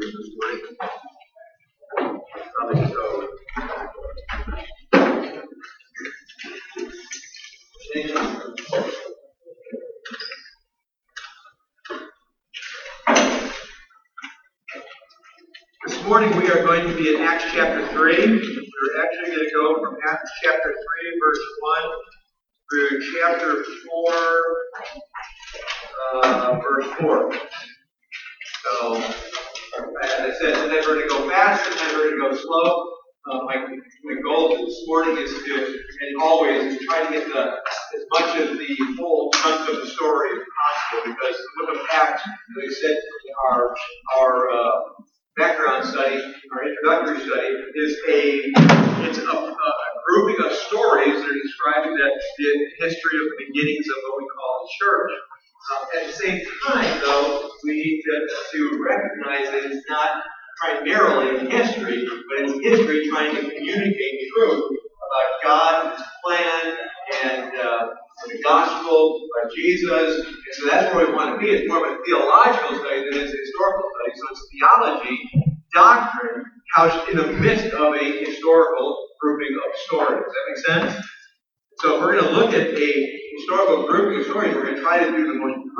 [0.00, 0.81] reading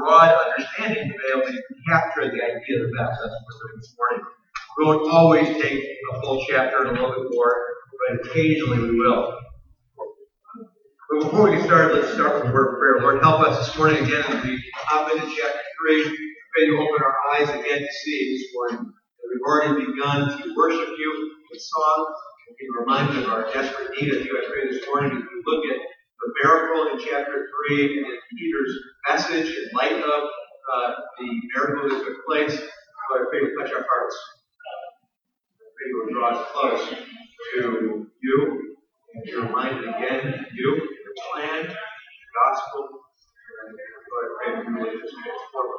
[0.02, 3.14] broad understanding to be able to capture the idea of the best.
[3.22, 4.22] That's what we're doing this morning.
[4.78, 7.54] We won't always take a full chapter and a little bit more,
[8.02, 9.38] but occasionally we will.
[11.10, 12.98] But before we get started, let's start with a word of prayer.
[13.02, 16.02] Lord, help us this morning again as we hop into chapter 3.
[16.56, 20.54] Pray to open our eyes again to see this morning that we've already begun to
[20.56, 22.14] worship you with song
[22.48, 24.32] and be reminded of our desperate need of you.
[24.36, 25.78] I pray this morning as we look at
[26.22, 28.78] the miracle in chapter 3 and in Peter's
[29.08, 30.22] message in light of
[30.72, 34.16] uh, the miracle that took place, Lord, I pray you touch our hearts.
[35.58, 38.76] I pray you will draw us close to you
[39.14, 42.88] and be reminded again of you, your plan, your gospel.
[43.66, 45.72] And I pray you just transform.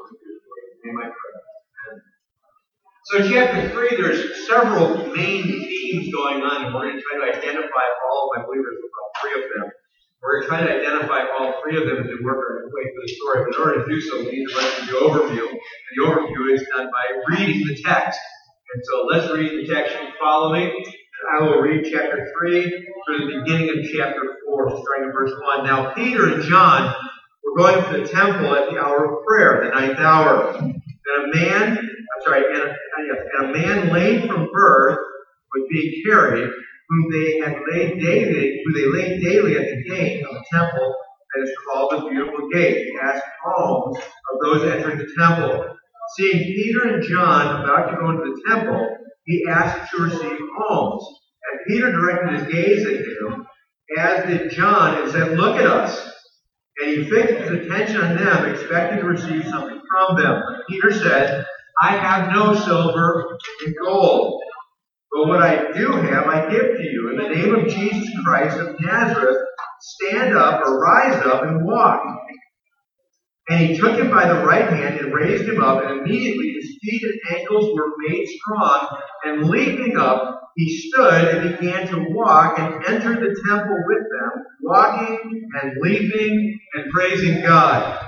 [3.05, 7.31] So in chapter 3, there's several main themes going on, and we're going to try
[7.31, 9.71] to identify all, I believe there's about three of them.
[10.23, 12.83] We're going to try to identify all three of them as we work our way
[12.95, 13.43] through the story.
[13.43, 15.45] But in order to do so, we need to run through the overview.
[15.51, 18.19] And the overview is done by reading the text.
[18.73, 20.63] And so let's read the text and follow me.
[20.63, 25.33] And I will read chapter 3 through the beginning of chapter 4, starting in verse
[25.57, 25.65] 1.
[25.65, 26.95] Now, Peter and John
[27.43, 30.55] were going to the temple at the hour of prayer, the ninth hour.
[30.55, 32.75] And a man, I'm sorry, and a,
[33.39, 34.99] and a man lame from birth
[35.53, 36.49] was being carried,
[36.93, 40.95] whom they had laid daily, who they laid daily at the gate of the temple
[41.33, 43.23] that is called the Beautiful Gate, to ask
[43.57, 45.75] alms of those entering the temple.
[46.17, 50.39] Seeing Peter and John about to go into the temple, he asked to receive
[50.69, 51.03] alms.
[51.51, 53.47] And Peter directed his gaze at him,
[53.97, 56.11] as did John, and said, Look at us.
[56.81, 60.43] And he fixed his attention on them, expecting to receive something from them.
[60.47, 61.45] But Peter said,
[61.81, 64.41] I have no silver and gold.
[65.13, 67.11] But what I do have, I give to you.
[67.11, 69.37] In the name of Jesus Christ of Nazareth,
[69.79, 72.01] stand up or rise up and walk.
[73.49, 76.77] And he took him by the right hand and raised him up, and immediately his
[76.81, 78.87] feet and ankles were made strong,
[79.25, 84.43] and leaping up, he stood and began to walk and entered the temple with them,
[84.61, 88.07] walking and leaping and praising God.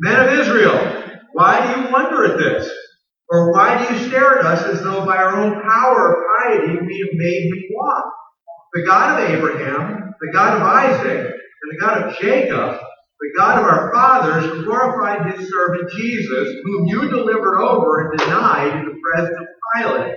[0.00, 2.70] Men of Israel, why do you wonder at this?
[3.30, 6.72] Or why do you stare at us as though by our own power or piety
[6.72, 8.04] we have made him walk?
[8.74, 12.78] The God of Abraham, the God of Isaac, and the God of Jacob,
[13.20, 18.76] the God of our fathers glorified his servant Jesus, whom you delivered over and denied
[18.76, 19.46] in the presence of
[19.76, 20.16] Pilate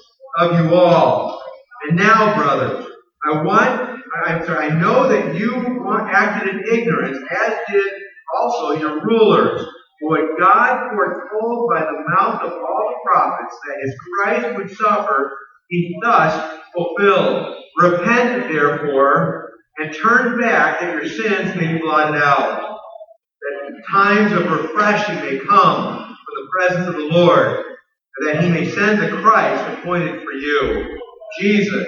[0.37, 1.41] of you all.
[1.87, 2.87] And now, brothers,
[3.25, 5.61] I want, I'm sorry, I know that you
[6.11, 7.91] acted in ignorance, as did
[8.35, 9.65] also your rulers.
[10.01, 15.31] What God foretold by the mouth of all the prophets that his Christ would suffer,
[15.69, 17.55] he thus fulfilled.
[17.77, 22.77] Repent, therefore, and turn back that your sins may be blotted out,
[23.41, 27.63] that times of refreshing may come from the presence of the Lord,
[28.21, 30.99] that he may send the Christ appointed for you,
[31.39, 31.87] Jesus,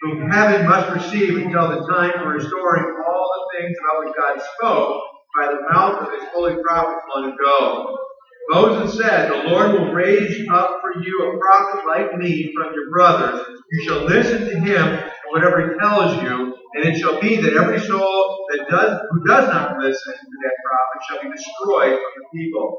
[0.00, 4.42] whom heaven must receive until the time for restoring all the things about which God
[4.56, 5.02] spoke
[5.36, 7.96] by the mouth of his holy prophets long ago.
[8.50, 12.90] Moses said, The Lord will raise up for you a prophet like me from your
[12.90, 13.46] brothers.
[13.70, 17.52] You shall listen to him and whatever he tells you, and it shall be that
[17.52, 22.12] every soul that does who does not listen to that prophet shall be destroyed from
[22.16, 22.78] the people.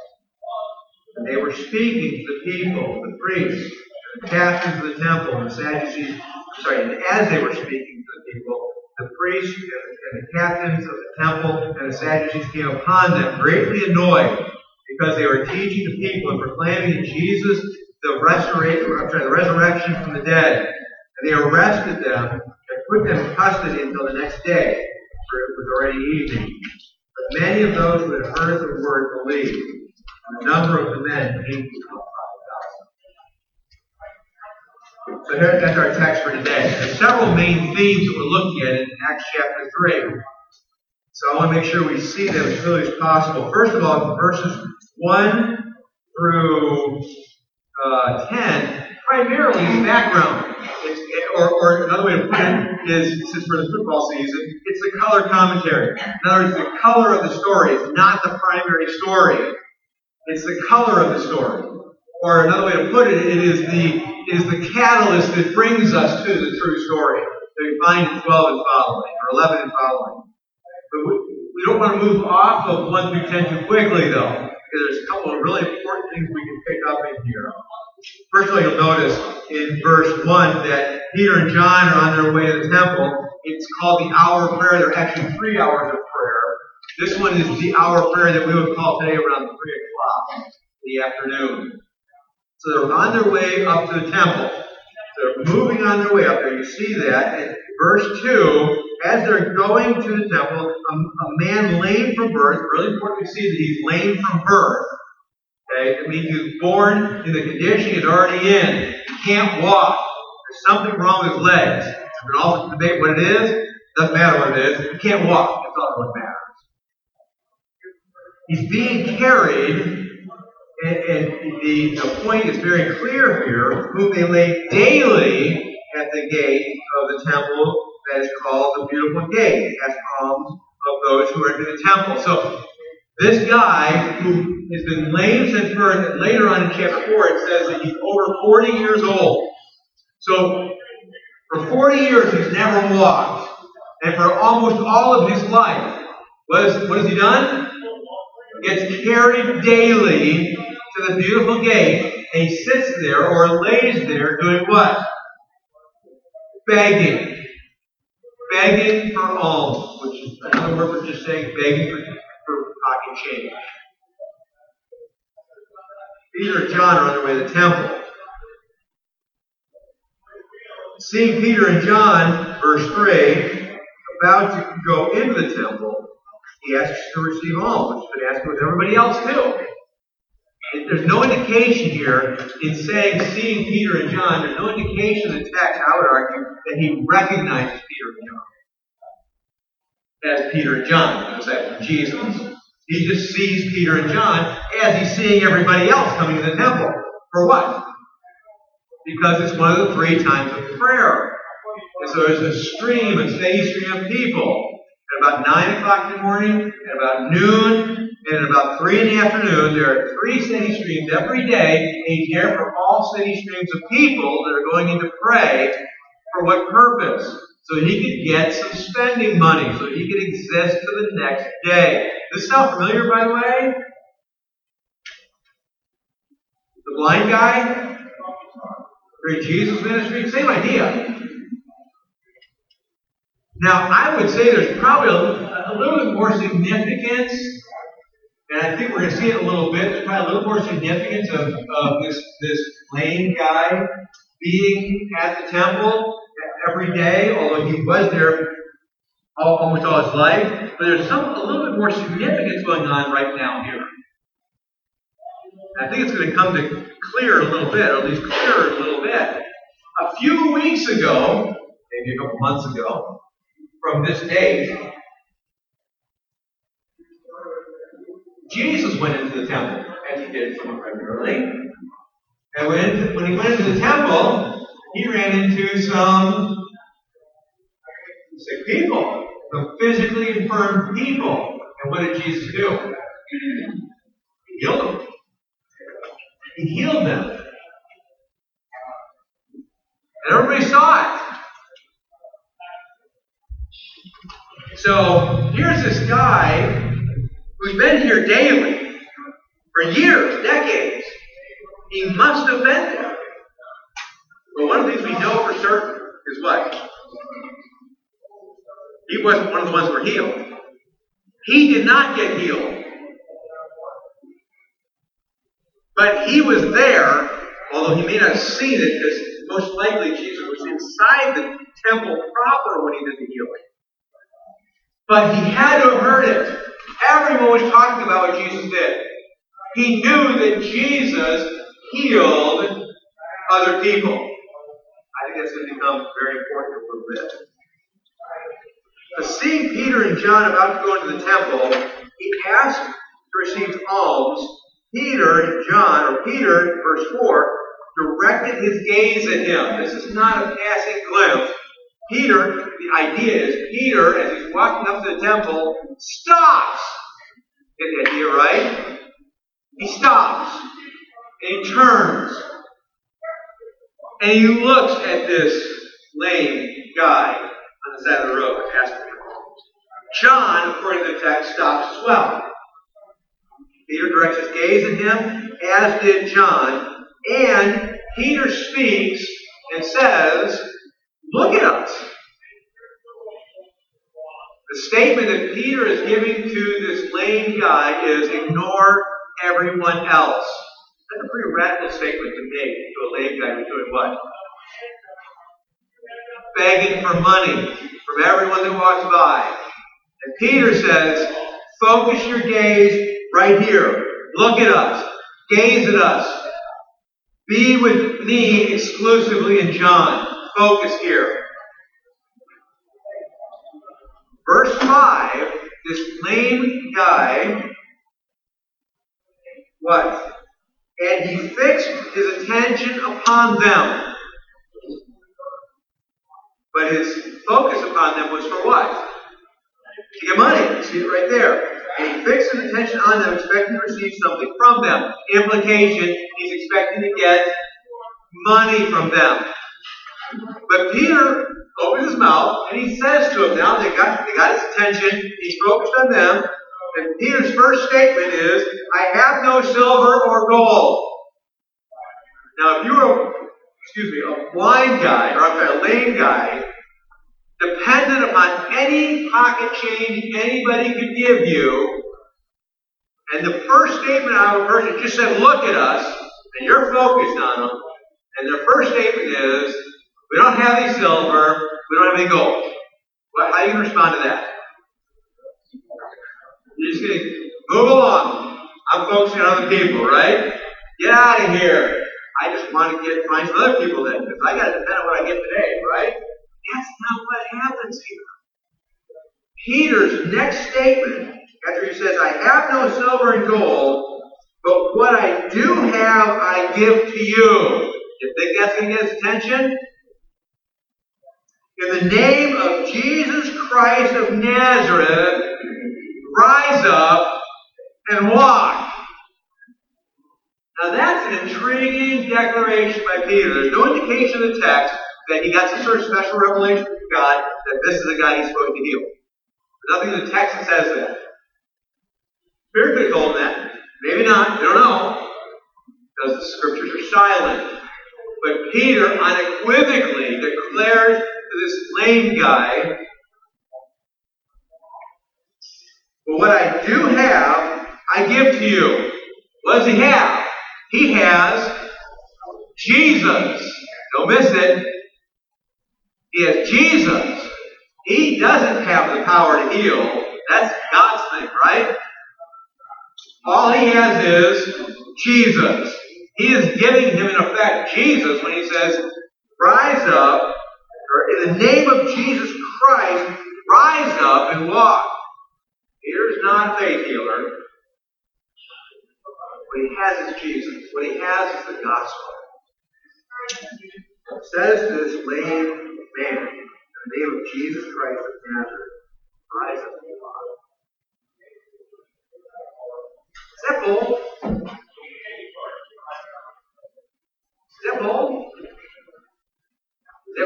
[1.15, 3.75] And they were speaking to the people, the priests,
[4.21, 6.21] the captains of the temple, and the Sadducees.
[6.59, 10.91] Sorry, and as they were speaking to the people, the priests and the captains of
[10.91, 14.45] the temple and the Sadducees came upon them, greatly annoyed,
[14.89, 17.61] because they were teaching the people and proclaiming Jesus
[18.03, 20.65] the resurrection, sorry, the resurrection from the dead.
[20.65, 24.73] And they arrested them and put them in custody until the next day,
[25.29, 26.59] for it was already evening.
[27.15, 29.55] But many of those who had heard the word believed,
[30.39, 32.01] the number of men came to
[35.27, 36.69] So here, that's our text for today.
[36.69, 39.69] There's several main themes that we're looking at in Acts chapter
[40.13, 40.21] 3.
[41.11, 43.51] So I want to make sure we see them as clearly as possible.
[43.51, 44.67] First of all, verses
[44.97, 45.73] 1
[46.17, 47.03] through
[47.85, 50.55] uh, 10, primarily in background.
[50.83, 51.01] It's,
[51.35, 54.81] or, or another way to put it is, since we're in the football season, it's
[54.81, 55.99] the color commentary.
[55.99, 59.55] In other words, the color of the story is not the primary story.
[60.27, 61.67] It's the color of the story.
[62.23, 66.23] Or another way to put it, it is the is the catalyst that brings us
[66.23, 67.21] to the true story
[67.61, 70.23] we find in 12 and following, or 11 and following.
[70.91, 71.13] But we,
[71.55, 75.03] we don't want to move off of 1 through 10 too quickly, though, because there's
[75.03, 77.51] a couple of really important things we can pick up in here.
[78.33, 79.15] First of all, you'll notice
[79.49, 83.27] in verse 1 that Peter and John are on their way to the temple.
[83.43, 84.79] It's called the hour of prayer.
[84.79, 86.41] There are actually three hours of prayer.
[87.01, 90.43] This one is the hour prayer that we would call today around 3 o'clock in
[90.85, 91.71] the afternoon.
[92.59, 94.51] So they're on their way up to the temple.
[95.17, 96.55] They're moving on their way up there.
[96.55, 98.83] You see that verse 2.
[99.03, 103.33] As they're going to the temple, a, a man lame from birth, really important to
[103.33, 104.85] see that he's lame from birth.
[105.73, 106.01] Okay?
[106.01, 108.93] It means he was born in the condition he's already in.
[109.07, 110.07] He can't walk.
[110.51, 111.87] There's something wrong with his legs.
[111.87, 113.69] You can also debate what it is.
[113.97, 114.91] Doesn't matter what it is.
[114.91, 115.63] He can't walk.
[115.63, 116.40] That's all that matters.
[118.51, 119.79] He's being carried
[120.83, 121.27] and, and
[121.61, 127.07] the, the point is very clear here, whom they lay daily at the gate of
[127.07, 131.81] the temple that is called the beautiful gate, as alms of those who enter the
[131.85, 132.21] temple.
[132.21, 132.65] So
[133.19, 137.47] this guy who has been lame since birth, and later on in chapter 4 it
[137.47, 139.49] says that he's over 40 years old.
[140.19, 140.71] So
[141.53, 143.47] for 40 years he's never walked.
[144.03, 146.05] And for almost all of his life,
[146.47, 147.70] what, is, what has he done?
[148.63, 154.65] Gets carried daily to the beautiful gate, and he sits there or lays there doing
[154.67, 155.07] what?
[156.67, 157.37] Begging.
[158.51, 162.03] Begging for alms, which is another word for just saying begging for,
[162.45, 163.51] for pocket change.
[166.35, 167.97] Peter and John are on their way to the temple.
[170.99, 173.77] Seeing Peter and John, verse 3,
[174.21, 176.07] about to go into the temple,
[176.63, 179.67] he asks to receive alms, which he could ask with everybody else too.
[180.87, 185.49] There's no indication here in saying, seeing Peter and John, there's no indication in the
[185.49, 188.41] text, I would argue, that he recognizes Peter and John
[190.23, 192.53] as Peter and John, aside from Jesus.
[192.87, 196.89] He just sees Peter and John as he's seeing everybody else coming to the temple.
[197.31, 197.85] For what?
[199.05, 201.37] Because it's one of the three times of prayer.
[202.01, 204.70] And so there's a stream, a steady stream of people.
[205.11, 209.07] At about 9 o'clock in the morning, at about noon, and at about 3 in
[209.07, 209.73] the afternoon.
[209.73, 214.43] There are three city streams every day, and he's for all city streams of people
[214.45, 215.73] that are going in to pray.
[216.33, 217.25] For what purpose?
[217.63, 222.09] So he could get some spending money, so he could exist for the next day.
[222.33, 223.73] This sound familiar, by the way?
[226.85, 227.97] The blind guy?
[229.23, 230.29] Great Jesus ministry?
[230.31, 231.20] Same idea.
[233.61, 237.31] Now, I would say there's probably a, a little bit more significance,
[238.49, 239.83] and I think we're going to see it a little bit.
[239.91, 242.59] There's probably a little more significance of, of this, this
[242.91, 243.85] lame guy
[244.41, 246.19] being at the temple
[246.67, 248.55] every day, although he was there
[249.37, 250.71] all, almost all his life.
[250.79, 253.85] But there's some a little bit more significance going on right now here.
[255.79, 258.69] I think it's going to come to clear a little bit, or at least clearer
[258.71, 259.43] a little bit.
[260.01, 261.55] A few weeks ago,
[261.91, 263.19] maybe a couple months ago,
[263.81, 264.91] from this day.
[268.51, 271.35] Jesus went into the temple, as he did somewhat regularly.
[272.57, 276.57] And when, when he went into the temple, he ran into some
[278.37, 281.59] sick people, some physically infirm people.
[281.83, 282.93] And what did Jesus do?
[283.29, 285.07] He healed them.
[286.57, 287.41] He healed them.
[290.25, 291.20] And everybody saw it.
[294.83, 296.59] So here's this guy
[297.59, 298.97] who's been here daily
[299.75, 301.05] for years, decades.
[301.91, 303.17] He must have been there.
[304.57, 306.89] But one of the things we know for certain is what?
[309.09, 310.57] He wasn't one of the ones who were healed.
[311.45, 312.83] He did not get healed.
[315.95, 317.29] But he was there,
[317.71, 321.57] although he may not have seen it, because most likely Jesus was inside the
[321.87, 323.61] temple proper when he did the healing.
[325.11, 326.57] But he had to have heard it.
[327.09, 329.07] Everyone was talking about what Jesus did.
[329.75, 332.87] He knew that Jesus healed
[333.51, 334.13] other people.
[334.13, 337.31] I think that's going to become very important a little bit.
[339.17, 342.93] But seeing Peter and John about to go into the temple, he asked to
[343.37, 344.47] receive alms.
[344.95, 347.57] Peter and John, or Peter, verse 4,
[347.97, 349.81] directed his gaze at him.
[349.81, 351.51] This is not a passing glimpse.
[352.09, 356.81] Peter, the idea is, Peter, as he's walking up to the temple, stops.
[357.79, 358.99] Get the idea right?
[359.77, 360.55] He stops.
[361.41, 362.43] And he turns.
[364.21, 365.67] And he looks at this
[366.15, 369.11] lame guy on the side of the road asking him.
[370.21, 372.43] John, according to the text, stops as well.
[373.89, 377.05] Peter directs his gaze at him, as did John.
[377.33, 379.25] And Peter speaks
[379.73, 380.61] and says,
[381.33, 382.10] Look at us.
[384.71, 389.03] The statement that Peter is giving to this lame guy is ignore
[389.43, 390.45] everyone else.
[391.09, 394.17] That's a pretty radical statement to make to a lame guy who's doing what?
[396.57, 399.57] Begging for money from everyone that walks by.
[400.23, 401.35] And Peter says,
[401.81, 404.05] focus your gaze right here.
[404.35, 405.05] Look at us.
[405.49, 406.47] Gaze at us.
[407.49, 410.33] Be with me exclusively in John.
[410.55, 411.40] Focus here.
[414.49, 417.69] Verse 5, this lame guy,
[419.81, 420.37] what?
[420.99, 424.15] And he fixed his attention upon them.
[426.73, 429.09] But his focus upon them was for what?
[430.19, 430.77] To get money.
[430.77, 431.81] You see it right there.
[431.99, 435.11] And he fixed his attention on them, expecting to receive something from them.
[435.33, 437.53] Implication, he's expecting to get
[438.45, 439.45] money from them.
[440.69, 444.53] But Peter opens his mouth and he says to him, now they got, they got
[444.53, 446.43] his attention, he's focused on them,
[446.97, 448.63] and Peter's first statement is,
[448.93, 451.07] I have no silver or gold.
[452.59, 453.33] Now, if you're,
[453.83, 456.63] excuse me, a blind guy, or I'm sorry, a lame guy,
[457.59, 462.03] dependent upon any pocket change anybody could give you,
[463.33, 466.05] and the first statement out of a person just said, look at us,
[466.59, 467.79] and you're focused on them,
[468.37, 469.75] and their first statement is,
[470.31, 472.63] we don't have any silver, we don't have any gold.
[473.33, 474.47] Well, how are you going to respond to that?
[476.77, 478.67] You're just going to move along.
[478.93, 480.53] I'm focusing on other people, right?
[480.99, 482.03] Get out of here.
[482.41, 484.97] I just want to get find some other people then, because I got to depend
[484.99, 486.13] on what I get today, right?
[486.13, 488.17] That's not what happens here.
[489.65, 494.21] Peter's next statement, after he says, I have no silver and gold,
[494.63, 497.93] but what I do have, I give to you.
[498.21, 499.77] You think that's going to get his attention?
[501.81, 505.41] In the name of Jesus Christ of Nazareth,
[506.37, 507.41] rise up
[508.09, 508.93] and walk.
[510.81, 513.53] Now that's an intriguing declaration by Peter.
[513.53, 514.93] There's no indication in the text
[515.29, 518.37] that he got some sort of special revelation from God that this is the guy
[518.37, 518.99] he's supposed to heal.
[519.01, 521.17] There's nothing in the text that says that.
[522.69, 523.71] Spirit could have told him that.
[524.03, 524.59] Maybe not.
[524.59, 525.29] We don't know.
[526.15, 527.79] Because the scriptures are silent.
[528.43, 531.23] But Peter unequivocally declares
[531.59, 532.97] this lame guy,
[536.25, 539.11] But what I do have, I give to you.
[539.63, 540.45] What does he have?
[540.91, 541.89] He has
[542.77, 543.69] Jesus.
[544.15, 544.85] Don't miss it.
[546.31, 547.49] He has Jesus.
[548.05, 550.25] He doesn't have the power to heal.
[550.49, 551.95] That's God's thing, right?
[553.45, 554.75] All he has is
[555.23, 555.93] Jesus.
[556.37, 558.97] He is giving him, in effect, Jesus when he says,
[559.61, 560.55] Rise up,
[561.31, 562.51] in the name of Jesus
[562.83, 565.05] Christ, rise up and walk.
[566.03, 567.41] Peter's not a faith healer.
[569.67, 570.89] What he has is Jesus.
[570.93, 572.33] What he has is the gospel.
[574.53, 576.67] Says to this lame man, in
[577.05, 578.95] the name of Jesus Christ of Nazareth,
[579.55, 580.45] rise up and walk.
[587.71, 588.01] Is that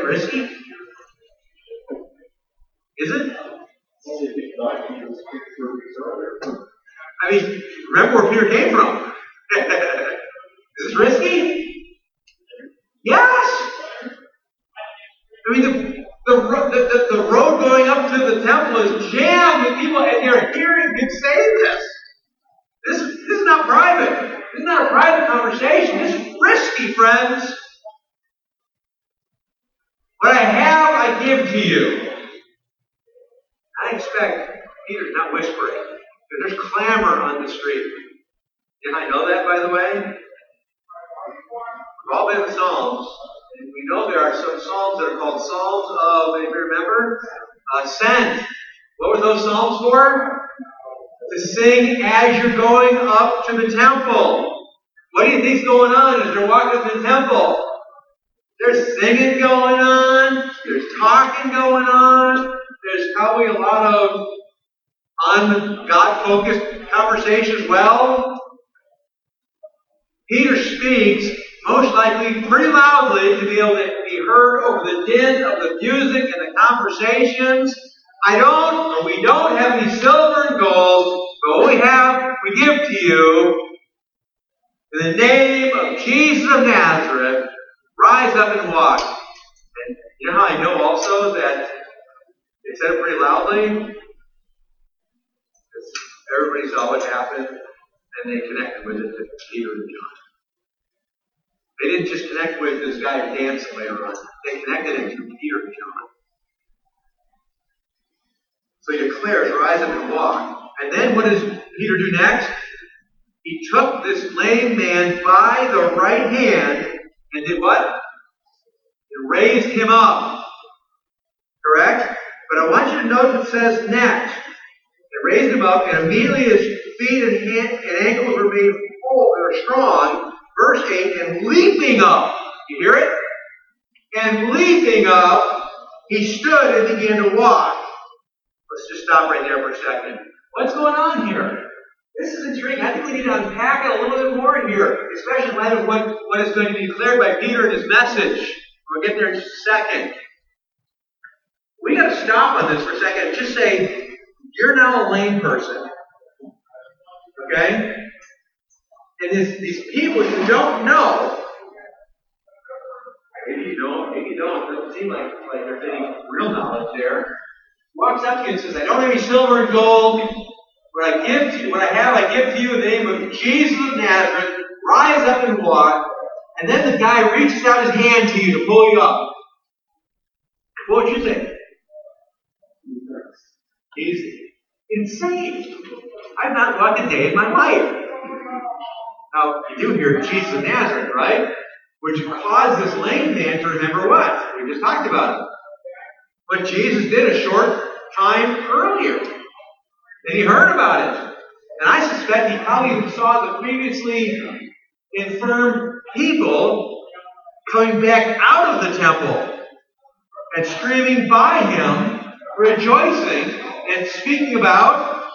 [0.03, 0.49] risky?
[2.97, 3.37] Is it?
[7.23, 9.13] I mean, remember where Peter came from.
[10.77, 11.95] Is this risky?
[13.03, 13.71] Yes!
[15.47, 15.71] I mean, the,
[16.25, 20.53] the, the, the, road going up to the temple is jammed with people, and they're
[20.53, 21.83] hearing him say this.
[22.85, 24.09] This, this is not private.
[24.53, 25.97] This is not a private conversation.
[25.99, 27.55] This is risky, friends.
[30.25, 32.09] What I have, I give to you.
[33.85, 35.77] I expect Peter's not whispering.
[36.41, 37.85] There's clamor on the street.
[38.83, 39.93] Did I know that, by the way?
[41.27, 43.07] We've all been in Psalms,
[43.59, 47.21] and we know there are some Psalms that are called Psalms of, anybody remember?
[47.75, 48.47] Uh, Ascent.
[48.97, 50.41] What were those Psalms for?
[51.33, 54.71] To sing as you're going up to the temple.
[55.11, 57.74] What do you think's going on as you're walking up to the temple?
[58.59, 60.51] There's singing going on.
[60.65, 62.53] There's talking going on.
[62.85, 64.27] There's probably a lot of
[65.35, 68.39] un-God focused conversation as well.
[70.29, 75.43] Peter speaks most likely pretty loudly to be able to be heard over the din
[75.43, 77.75] of the music and the conversations.
[78.27, 82.55] I don't, or we don't have any silver and gold, but what we have, we
[82.55, 83.77] give to you.
[84.93, 87.49] In the name of Jesus of Nazareth,
[88.01, 89.01] rise up and walk.
[89.01, 91.69] And you know how I know also that
[92.63, 93.67] they said it pretty loudly?
[93.67, 93.95] Because
[96.39, 100.15] everybody saw what happened and they connected with it to Peter and John.
[101.81, 104.11] They didn't just connect with this guy dancing later on.
[104.11, 106.07] Uh, they connected it to Peter and John.
[108.81, 110.71] So he declares, rise up and walk.
[110.81, 112.49] And then what does Peter do next?
[113.43, 116.84] He took this lame man by the right hand
[117.35, 117.81] and did what?
[117.81, 120.45] And raised him up.
[121.65, 122.17] Correct?
[122.49, 124.35] But I want you to note it says next.
[124.35, 128.71] It raised him up, and immediately his feet and, hand, and ankles were made
[129.09, 130.31] whole or strong.
[130.61, 132.39] Verse 8, and leaping up.
[132.69, 133.11] You hear it?
[134.21, 135.69] And leaping up,
[136.07, 137.75] he stood and began to walk.
[138.71, 140.19] Let's just stop right there for a second.
[140.53, 141.65] What's going on here?
[142.17, 142.83] This is intriguing.
[142.83, 145.77] I think we need to unpack it a little bit more here, especially in light
[145.77, 148.53] of what, what is going to be declared by Peter in his message.
[148.89, 150.13] We'll get there in just a second.
[151.81, 154.09] We got to stop on this for a second just say,
[154.53, 155.87] you're now a lame person.
[157.45, 157.95] Okay?
[159.21, 161.45] And these people you don't know,
[163.47, 166.97] maybe you don't, maybe you don't, it doesn't seem like, like there's any real knowledge
[166.97, 167.25] there,
[167.95, 170.19] walks up to you and says, I don't have any silver and gold.
[170.91, 173.07] What I give to you, what I have, I give to you in the name
[173.07, 174.65] of Jesus of Nazareth.
[174.87, 176.11] Rise up and walk.
[176.59, 179.33] And then the guy reaches out his hand to you to pull you up.
[180.87, 181.49] What would you think?
[183.95, 184.51] He's
[184.89, 185.83] insane.
[186.41, 188.03] I've not walked a day in my life.
[189.33, 191.49] Now, you do hear Jesus of Nazareth, right?
[192.01, 194.55] Which caused this lame man to remember what?
[194.55, 195.47] We just talked about it.
[196.47, 197.83] What Jesus did a short
[198.17, 199.17] time earlier.
[199.17, 201.35] And he heard about it.
[201.81, 204.39] And I suspect he probably saw the previously
[205.13, 207.05] infirm people
[207.71, 209.65] coming back out of the temple
[210.55, 213.59] and streaming by him rejoicing
[213.95, 215.25] and speaking about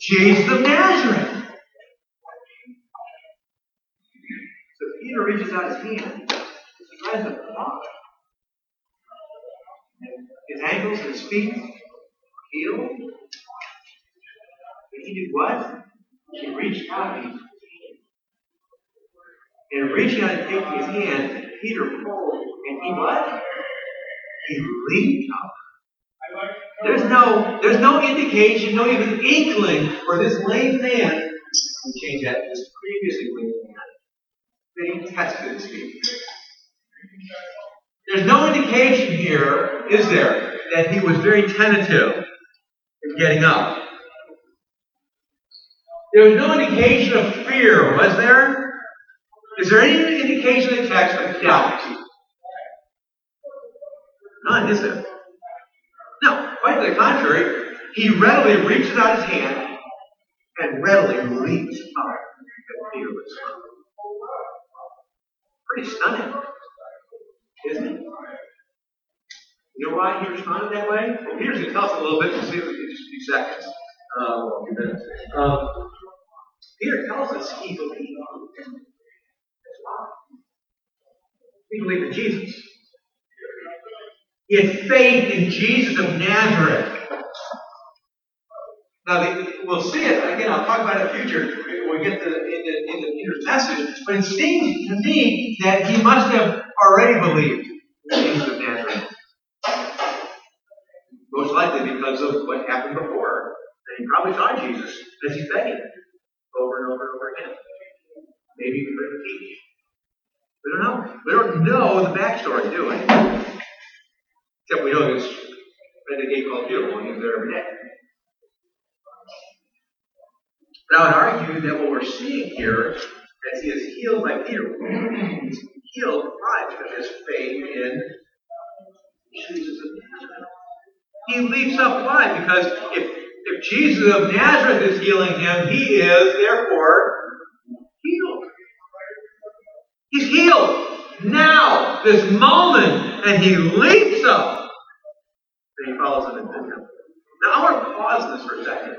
[0.00, 1.44] Jesus of Nazareth.
[4.78, 6.30] So Peter reaches out his hand.
[6.30, 7.82] He block.
[10.48, 11.54] His ankles and his feet
[12.52, 12.90] healed.
[14.90, 15.84] But he did what?
[16.32, 17.40] He reached out and
[19.74, 23.42] and reaching out and taking his hand, Peter pulled, and he what?
[24.48, 25.52] He leaped up.
[26.84, 31.30] There's no, there's no indication, no even inkling for this lame man.
[31.84, 32.38] We change that.
[32.48, 35.06] This previously lame man.
[35.06, 36.02] He tested his feet.
[38.08, 42.24] There's no indication here, is there, that he was very tentative
[43.02, 43.78] in getting up.
[46.12, 48.63] There was no indication of fear, was there?
[49.58, 51.80] Is there any indication in the text of doubt?
[54.44, 55.04] None, is there?
[56.22, 59.78] No, quite the contrary, he readily reaches out his hand
[60.58, 63.04] and readily leaps up at
[65.68, 66.34] Pretty stunning,
[67.70, 68.00] isn't it?
[69.76, 71.16] You know why he responded that way?
[71.26, 72.32] Well, Peter's going to tell us a little bit.
[72.32, 73.66] We'll see in just a few seconds.
[74.20, 75.40] Uh.
[75.40, 75.90] Um,
[76.80, 78.18] Peter tells us he believed.
[81.70, 82.62] He believed in Jesus.
[84.46, 86.94] He had faith in Jesus of Nazareth.
[89.06, 90.18] Now, we'll see it.
[90.34, 91.56] Again, I'll talk about it in the future
[91.88, 94.02] when we get to, into, Peter's message.
[94.06, 97.68] But it seems to me that he must have already believed
[98.10, 99.14] in Jesus of Nazareth.
[101.32, 103.54] Most likely because of what happened before.
[103.88, 104.96] And he probably saw Jesus
[105.28, 105.80] as he begged
[106.60, 107.56] over and over and over again.
[108.58, 109.63] Maybe him teach.
[110.64, 111.20] We don't know.
[111.26, 112.94] We don't know the backstory, do we?
[112.96, 115.28] Except we know this
[116.10, 117.62] renegade called Beautiful, and he's there every day.
[120.90, 124.74] But I would argue that what we're seeing here, as he is healed by Peter,
[125.42, 125.58] he's
[125.92, 128.02] healed by his faith in
[129.34, 130.48] Jesus of Nazareth.
[131.28, 132.38] He leaps up why?
[132.38, 133.10] Because if,
[133.44, 137.14] if Jesus of Nazareth is healing him, he is therefore
[138.02, 138.44] healed.
[140.14, 140.86] He's healed
[141.24, 144.70] now, this moment, and he leaps up.
[145.78, 146.86] And he follows him into the temple.
[147.42, 148.96] Now I want to pause this for a second.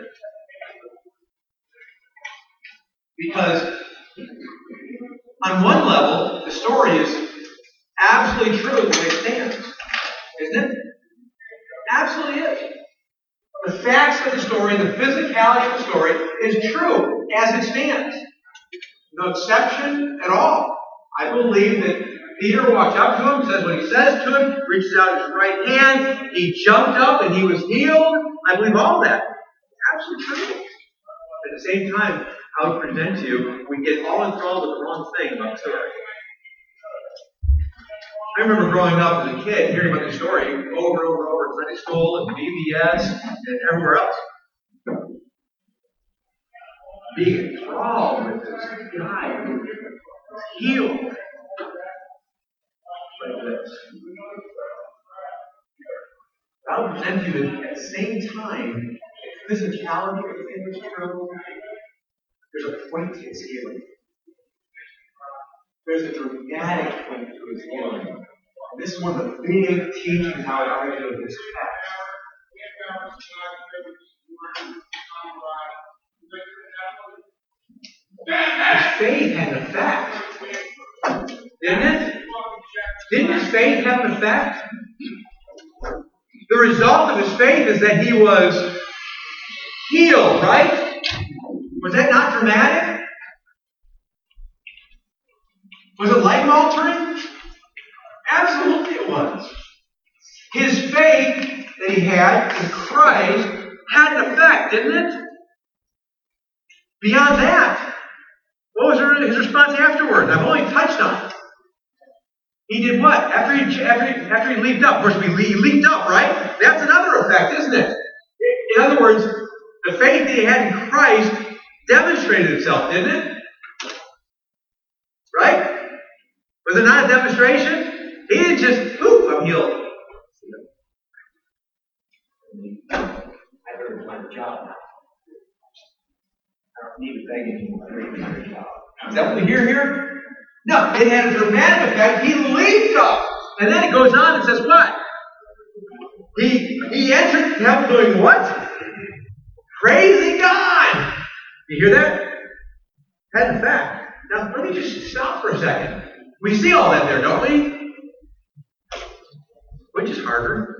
[3.17, 3.80] Because
[5.45, 7.30] on one level, the story is
[7.97, 9.73] absolutely true the way it stands.
[10.41, 10.78] Isn't it?
[11.91, 12.73] Absolutely is.
[13.67, 16.12] The facts of the story, the physicality of the story
[16.43, 18.17] is true as it stands.
[19.13, 20.74] No exception at all.
[21.17, 22.04] I believe that
[22.41, 25.67] Peter walked up to him, says what he says to him, reaches out his right
[25.67, 28.15] hand, he jumped up and he was healed.
[28.47, 29.23] I believe all that.
[29.93, 30.56] Absolutely true.
[30.56, 32.25] At the same time,
[32.62, 35.89] I would present to you, we get all enthralled with the wrong thing about story.
[38.38, 41.34] I remember growing up as a kid, hearing about the story over and over and
[41.34, 44.15] over in Sunday school and VBS and everywhere else.
[47.15, 48.65] Being enthralled with this
[48.97, 49.45] guy
[50.57, 51.15] healed
[53.21, 53.71] like this.
[56.69, 58.97] I would present you at the same time,
[59.49, 61.29] physicality of the thing is true,
[62.53, 63.81] there's a point to his healing.
[65.85, 68.25] There's a dramatic point to his healing.
[68.79, 71.95] This is one of the big teachings argue of this text.
[78.27, 80.15] His faith had an effect.
[81.61, 82.23] Didn't it?
[83.11, 84.67] Didn't his faith have an effect?
[86.49, 88.79] The result of his faith is that he was
[89.89, 91.01] healed, right?
[91.81, 93.05] Was that not dramatic?
[95.99, 97.23] Was it life altering?
[98.31, 99.53] Absolutely it was.
[100.53, 103.47] His faith that he had in Christ
[103.91, 105.25] had an effect, didn't it?
[107.01, 107.94] Beyond that,
[108.75, 110.29] what was his response afterwards?
[110.29, 111.33] I've only touched on it.
[112.67, 113.19] He did what?
[113.19, 116.57] After he, after he, after he leaped up, of course, he leaped up, right?
[116.59, 117.95] That's another effect, isn't it?
[118.75, 119.23] In other words,
[119.85, 121.31] the faith that he had in Christ
[121.88, 123.38] demonstrated itself, didn't it?
[125.39, 125.89] Right?
[126.67, 128.25] Was it not a demonstration?
[128.29, 129.81] He didn't just, ooh, I'm healed.
[132.91, 133.21] I
[134.07, 134.69] find a job.
[136.77, 139.09] I don't need to beg.
[139.09, 140.21] Is that what we hear here?
[140.65, 142.25] No, it had a dramatic effect.
[142.25, 143.25] He leaped up.
[143.59, 144.95] And then it goes on and says what?
[146.38, 148.69] He, he entered temple doing what?
[149.81, 151.13] Praising God.
[151.69, 152.21] You hear that?
[153.33, 154.11] Head in fact.
[154.33, 156.11] Now, let me just stop for a second.
[156.41, 157.93] We see all that there, don't we?
[159.93, 160.75] Which is harder?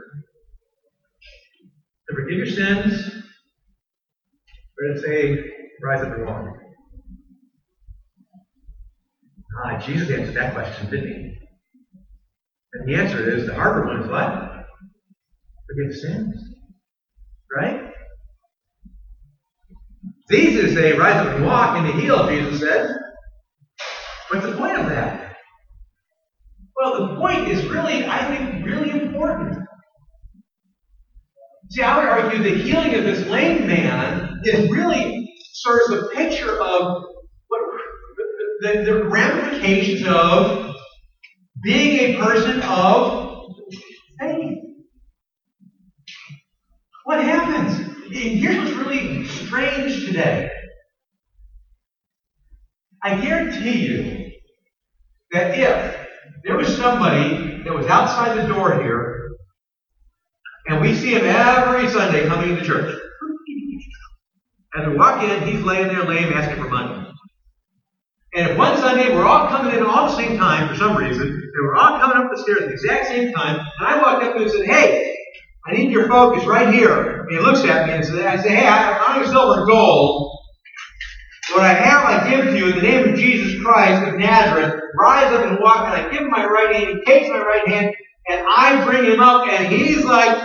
[2.10, 3.25] To forgive your sins,
[4.80, 5.52] or to say,
[5.84, 6.46] rise up and walk?
[9.64, 11.38] Ah, Jesus answered that question, didn't he?
[12.74, 14.66] And the answer is the harder one is what?
[15.68, 16.44] Forgive sins.
[17.56, 17.82] Right?
[20.30, 22.90] To say, rise up and walk and to heal, Jesus said.
[24.30, 25.34] What's the point of that?
[26.76, 29.56] Well, the point is really, I think, really important.
[31.72, 36.52] See, I would argue the healing of this lame man is really serves a picture
[36.62, 37.04] of
[37.48, 37.62] what
[38.62, 40.76] the, the ramifications of
[41.64, 43.46] being a person of
[44.20, 44.58] faith.
[47.06, 47.94] What happens?
[48.12, 50.50] Here's what's really strange today.
[53.04, 54.32] I guarantee you
[55.32, 56.08] that if
[56.44, 59.30] there was somebody that was outside the door here,
[60.68, 63.00] and we see him every Sunday coming to church,
[64.78, 67.08] as we walk in, he's laying there lame asking for money.
[68.34, 71.24] And if one Sunday we're all coming in all the same time for some reason,
[71.24, 74.24] and we're all coming up the stairs at the exact same time, and I walk
[74.24, 75.16] up to him and said, Hey,
[75.66, 77.22] I need your focus right here.
[77.22, 79.68] And he looks at me and says, I say, Hey, I don't have silver and
[79.68, 80.32] gold.
[81.52, 84.82] What I have I give to you in the name of Jesus Christ of Nazareth.
[85.00, 85.86] Rise up and walk.
[85.86, 86.88] And I give him my right hand.
[86.88, 87.94] He takes my right hand
[88.28, 90.36] and I bring him up and he's like,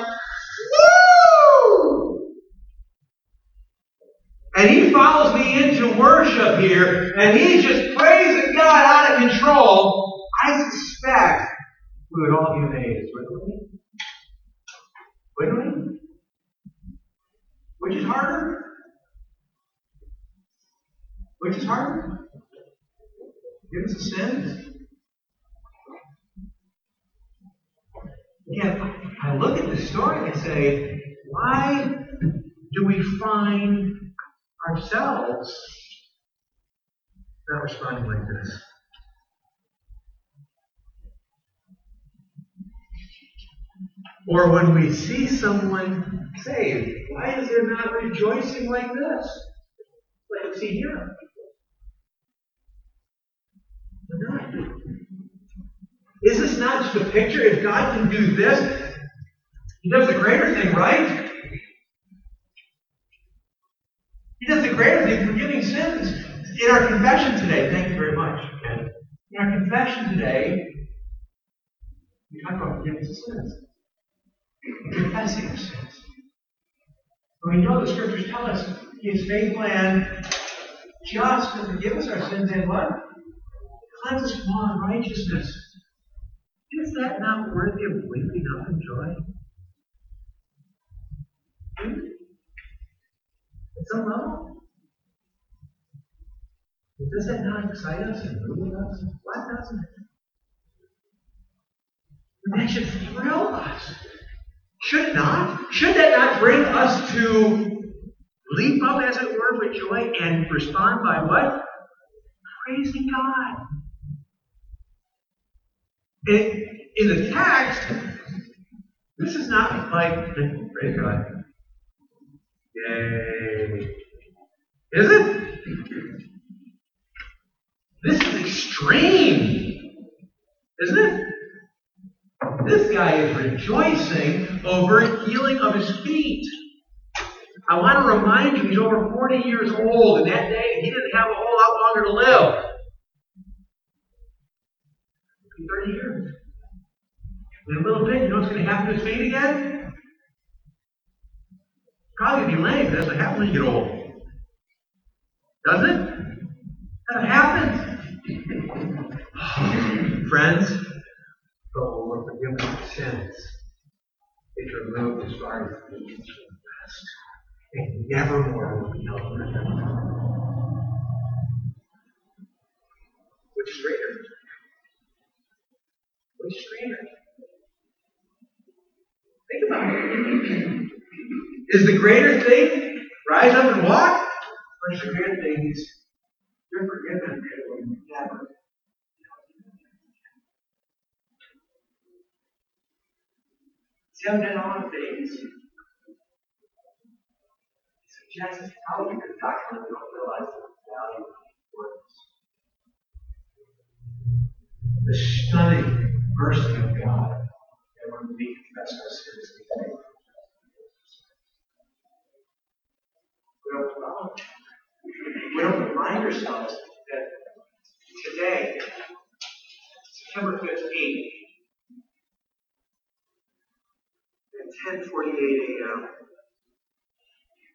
[4.56, 10.28] And he follows me into worship here, and he's just praising God out of control.
[10.42, 11.52] I suspect
[12.10, 13.78] we would all be amazed, wouldn't we?
[15.38, 15.98] Wouldn't we?
[17.78, 18.64] Which is harder?
[21.38, 22.28] Which is harder?
[23.72, 24.66] Give us a sins?
[28.52, 31.88] Again, I look at the story and say, why
[32.72, 33.96] do we find
[35.40, 35.80] ourselves
[37.48, 38.62] not responding like this.
[44.28, 49.40] Or when we see someone saved, why is there not rejoicing like this?
[50.30, 51.16] Like we see here.
[56.22, 57.40] Is this not just a picture?
[57.40, 58.94] If God can do this,
[59.82, 61.19] He does the greater thing, right?
[64.40, 66.24] He does the greater thing, forgiving sins.
[66.62, 68.42] In our confession today, thank you very much.
[69.32, 70.66] In our confession today,
[72.32, 73.54] we talk about forgiving sins.
[74.92, 76.04] Confessing our sins.
[77.42, 78.66] And we know the scriptures tell us
[79.00, 80.26] He is faithful and
[81.04, 82.88] just to forgive us our sins and what?
[84.02, 85.48] Cleanse us from all unrighteousness.
[86.72, 89.14] Is that not worthy of leaping up in joy?
[91.78, 92.19] Hmm?
[93.80, 94.62] At some level?
[97.12, 99.02] Does that not excite us and move us?
[99.22, 99.88] Why doesn't it?
[102.56, 103.94] That should thrill us.
[104.82, 105.72] Should not?
[105.72, 107.92] Should that not bring us to
[108.52, 111.64] leap up, as it were, with joy and respond by what?
[112.66, 113.66] Praising God.
[116.26, 117.88] In the text,
[119.16, 121.39] this is not like, praise God.
[122.88, 123.94] Yay.
[124.92, 125.60] Is it?
[128.02, 129.78] This is extreme.
[130.82, 131.26] Isn't it?
[132.66, 136.46] This guy is rejoicing over healing of his feet.
[137.68, 141.10] I want to remind you, he's over 40 years old, and that day he didn't
[141.14, 142.64] have a whole lot longer to live.
[145.84, 146.32] 30 years.
[147.68, 149.79] In a little bit, you know what's going to happen to his feet again?
[152.20, 152.92] Probably be lame.
[152.92, 153.88] Happens when you get old.
[155.64, 155.98] Does it?
[157.14, 157.80] That happens.
[160.28, 163.34] Friends, the Lord forgive our sins.
[164.54, 167.06] It's removed as far as the east from the west.
[167.72, 169.54] And nevermore will be held in
[173.54, 174.10] Which is greater?
[176.36, 176.98] Which is greater?
[179.50, 180.89] Think about it.
[181.72, 184.20] Is the greater thing rise up and walk?
[184.20, 185.88] Or is the greater thing is
[186.72, 187.42] you're forgiven
[187.78, 188.48] and never.
[194.12, 195.30] See, I've done all the things.
[198.36, 201.34] Jackson, how do you doctrine we don't realize the value of
[201.74, 202.14] words?
[205.04, 210.09] The stunning mercy of God that when we confess our sins, we
[213.70, 214.40] We don't,
[215.54, 217.24] we don't remind ourselves that
[218.24, 218.78] today,
[220.12, 221.30] September 15th,
[224.58, 226.08] at 10.48 a.m.,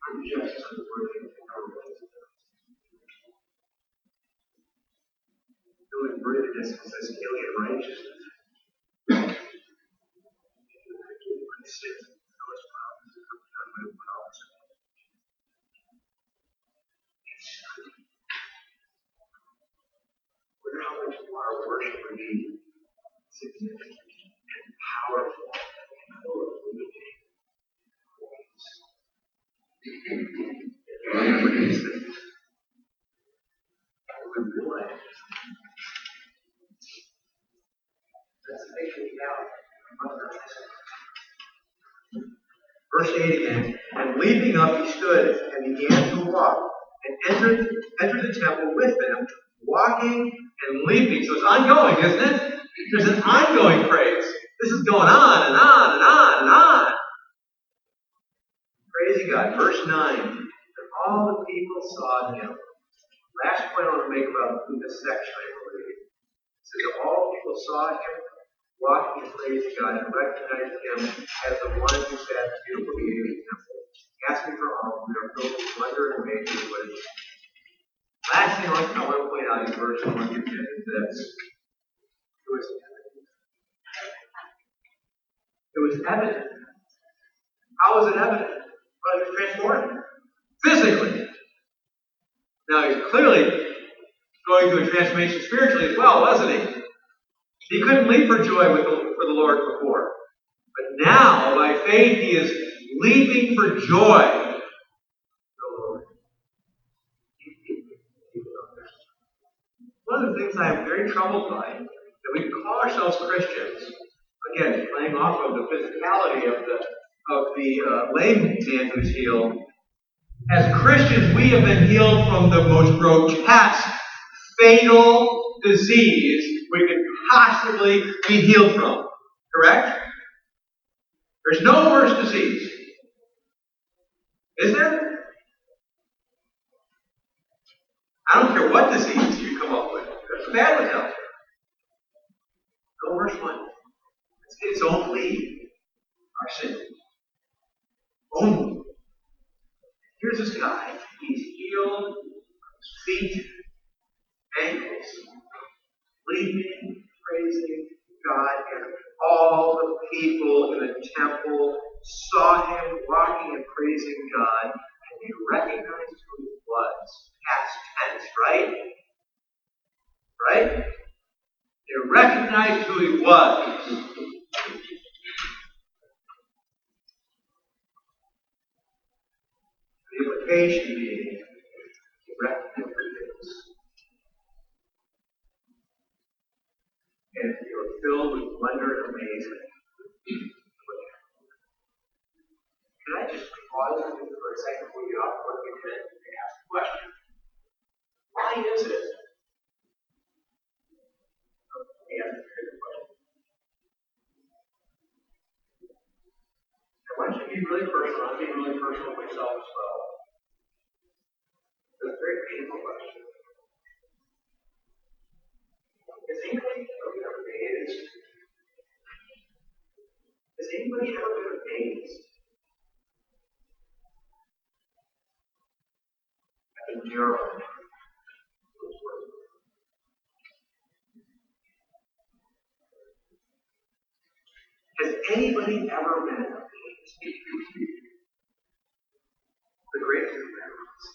[0.05, 1.31] I'm just unworthy
[5.91, 8.19] Doing worthiness is as alien righteousness.
[9.09, 9.23] And
[11.63, 14.44] those problems done my
[20.75, 20.75] problems.
[20.75, 22.59] Wonder how much more our worship would be
[23.31, 27.15] significant and powerful and full of meaning.
[29.85, 30.01] It
[34.07, 34.99] that we realize
[38.47, 39.47] that's the thing we have.
[42.97, 43.63] Verse 8 again.
[43.95, 46.57] And leaping up, he stood and began to walk,
[47.05, 47.59] and entered,
[48.01, 49.27] entered the temple with them,
[49.63, 51.23] walking and leaping.
[51.25, 52.59] So it's ongoing, isn't it?
[52.91, 54.25] There's an ongoing praise.
[54.61, 56.93] This is going on and on and on and on.
[58.91, 59.57] Praising God.
[59.57, 60.19] Verse 9.
[60.19, 62.51] And all the people saw him.
[63.43, 65.99] Last point I want to make about this section, I believe.
[65.99, 68.15] It says that all people saw him
[68.79, 70.99] walking and praising God and recognized him
[71.51, 73.79] as the one who sat beautifully in the temple,
[74.31, 75.03] asking for alms.
[75.03, 77.03] We are filled with wonder and amazement at what is
[78.33, 81.35] Last thing I want to point out in verse 1 through 10 is this.
[82.45, 83.25] It was evident.
[85.75, 86.45] It was evident.
[87.79, 88.49] How was it evident?
[88.49, 89.99] Well, it was transformed.
[90.63, 91.27] Physically.
[92.69, 93.65] Now, he's clearly
[94.47, 96.81] going through a transformation spiritually as well, wasn't he?
[97.69, 100.13] He couldn't leap for joy with the, for the Lord before.
[100.75, 102.51] But now, by faith, he is
[102.99, 104.51] leaping for joy.
[110.05, 113.91] One the things I am very troubled by, that we call ourselves Christians,
[114.55, 116.85] again, playing off of the physicality of the
[117.27, 119.53] of the uh, lame man who's healed.
[120.51, 123.87] As Christians, we have been healed from the most grotesque,
[124.59, 129.07] fatal disease we could possibly be healed from.
[129.55, 129.99] Correct?
[131.45, 132.71] There's no worse disease.
[134.57, 135.19] Is there?
[138.27, 140.05] I don't care what disease you come up with.
[140.05, 141.13] There's bad out there.
[143.09, 143.67] No one.
[144.47, 145.59] It's, it's only
[146.41, 146.77] our sin.
[148.33, 148.81] Only.
[150.21, 150.97] Here's this guy.
[151.21, 152.15] He's healed
[153.05, 153.45] feet,
[154.63, 155.05] ankles,
[156.29, 157.87] leaping, praising
[158.25, 158.93] God, and
[159.29, 166.19] all the people in the temple saw him walking and praising God, and they recognized
[166.29, 167.31] who he was.
[167.45, 167.77] Past
[168.09, 168.73] tense, right?
[170.41, 170.83] Right?
[171.87, 173.85] They recognized who he was.
[180.11, 181.41] The implication being he is.
[187.35, 189.61] And you're filled with wonder and amazement.
[193.05, 196.55] Can I just pause for a second before you off what we did and ask
[196.57, 197.11] a question?
[198.33, 199.14] Why is it?
[202.15, 202.43] Answer.
[207.05, 208.27] I want you to be really personal.
[208.31, 209.97] I'm being really personal myself as well.
[211.91, 213.23] It's a very painful question.
[216.11, 218.03] Has anybody ever been amazed?
[220.59, 222.23] Has anybody ever been amazed
[226.79, 227.59] at the narrow
[234.99, 235.13] Has
[235.67, 236.45] anybody ever been?
[239.93, 241.05] The greatest of miracles.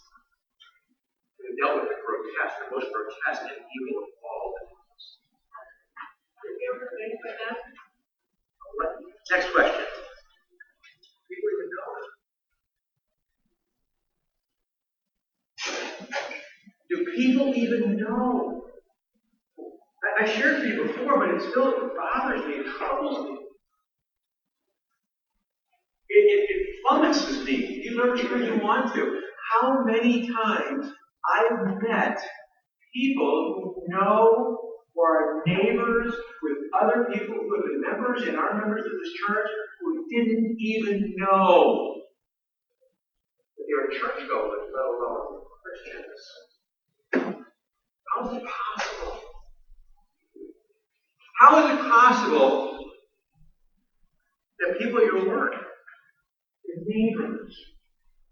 [1.38, 5.05] We dealt with the grotesque, the most grotesque and evil of all the times.
[6.40, 7.30] Have you ever been amazed by?
[9.30, 9.86] Next question.
[11.28, 11.90] People even know.
[16.88, 18.62] Do people even know?
[20.03, 23.36] I, I shared with you before, but it still bothers me, it troubles me.
[28.30, 29.20] You you want to.
[29.50, 30.86] how many times
[31.34, 32.16] I've met
[32.94, 34.58] people who know
[34.94, 39.12] or are neighbors with other people who have been members and are members of this
[39.26, 39.48] church
[39.80, 41.96] who didn't even know
[43.56, 46.22] that they were churchgoers, let alone Christians.
[48.14, 49.20] How is it possible?
[51.40, 52.78] How is it possible
[54.60, 55.54] that people at your work,
[56.64, 57.56] your neighbors,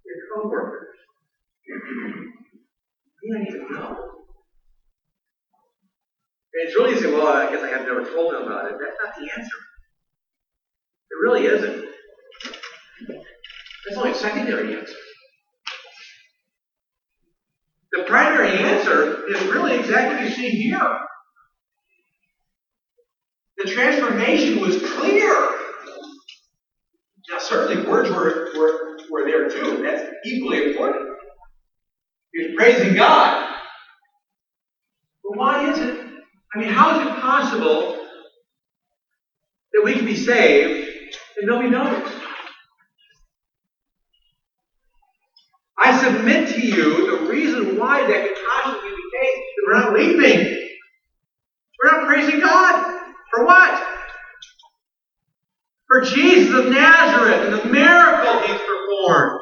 [0.08, 0.88] your coworkers,
[3.22, 3.96] you don't even know?
[6.54, 8.76] And it's really easy, well, I guess I have never told them about it.
[8.80, 9.58] That's not the answer.
[11.10, 11.84] It really isn't.
[13.86, 14.94] That's only a secondary answer.
[17.92, 20.98] The primary answer is really exactly what you see here.
[23.58, 25.32] The transformation was clear.
[27.30, 29.82] Now, certainly words were, were, were there too.
[29.82, 31.08] That's equally important.
[32.32, 33.46] He praising God.
[35.24, 35.94] But why is it?
[36.54, 37.94] I mean, how is it possible
[39.72, 40.88] that we can be saved
[41.38, 42.10] and nobody knows?
[45.78, 49.74] I submit to you the reason why that could possibly be the case is we're
[49.74, 50.56] not leaping.
[51.82, 52.94] We're not praising God.
[53.32, 53.97] For what?
[55.88, 59.40] For Jesus of Nazareth and the miracle he's performed.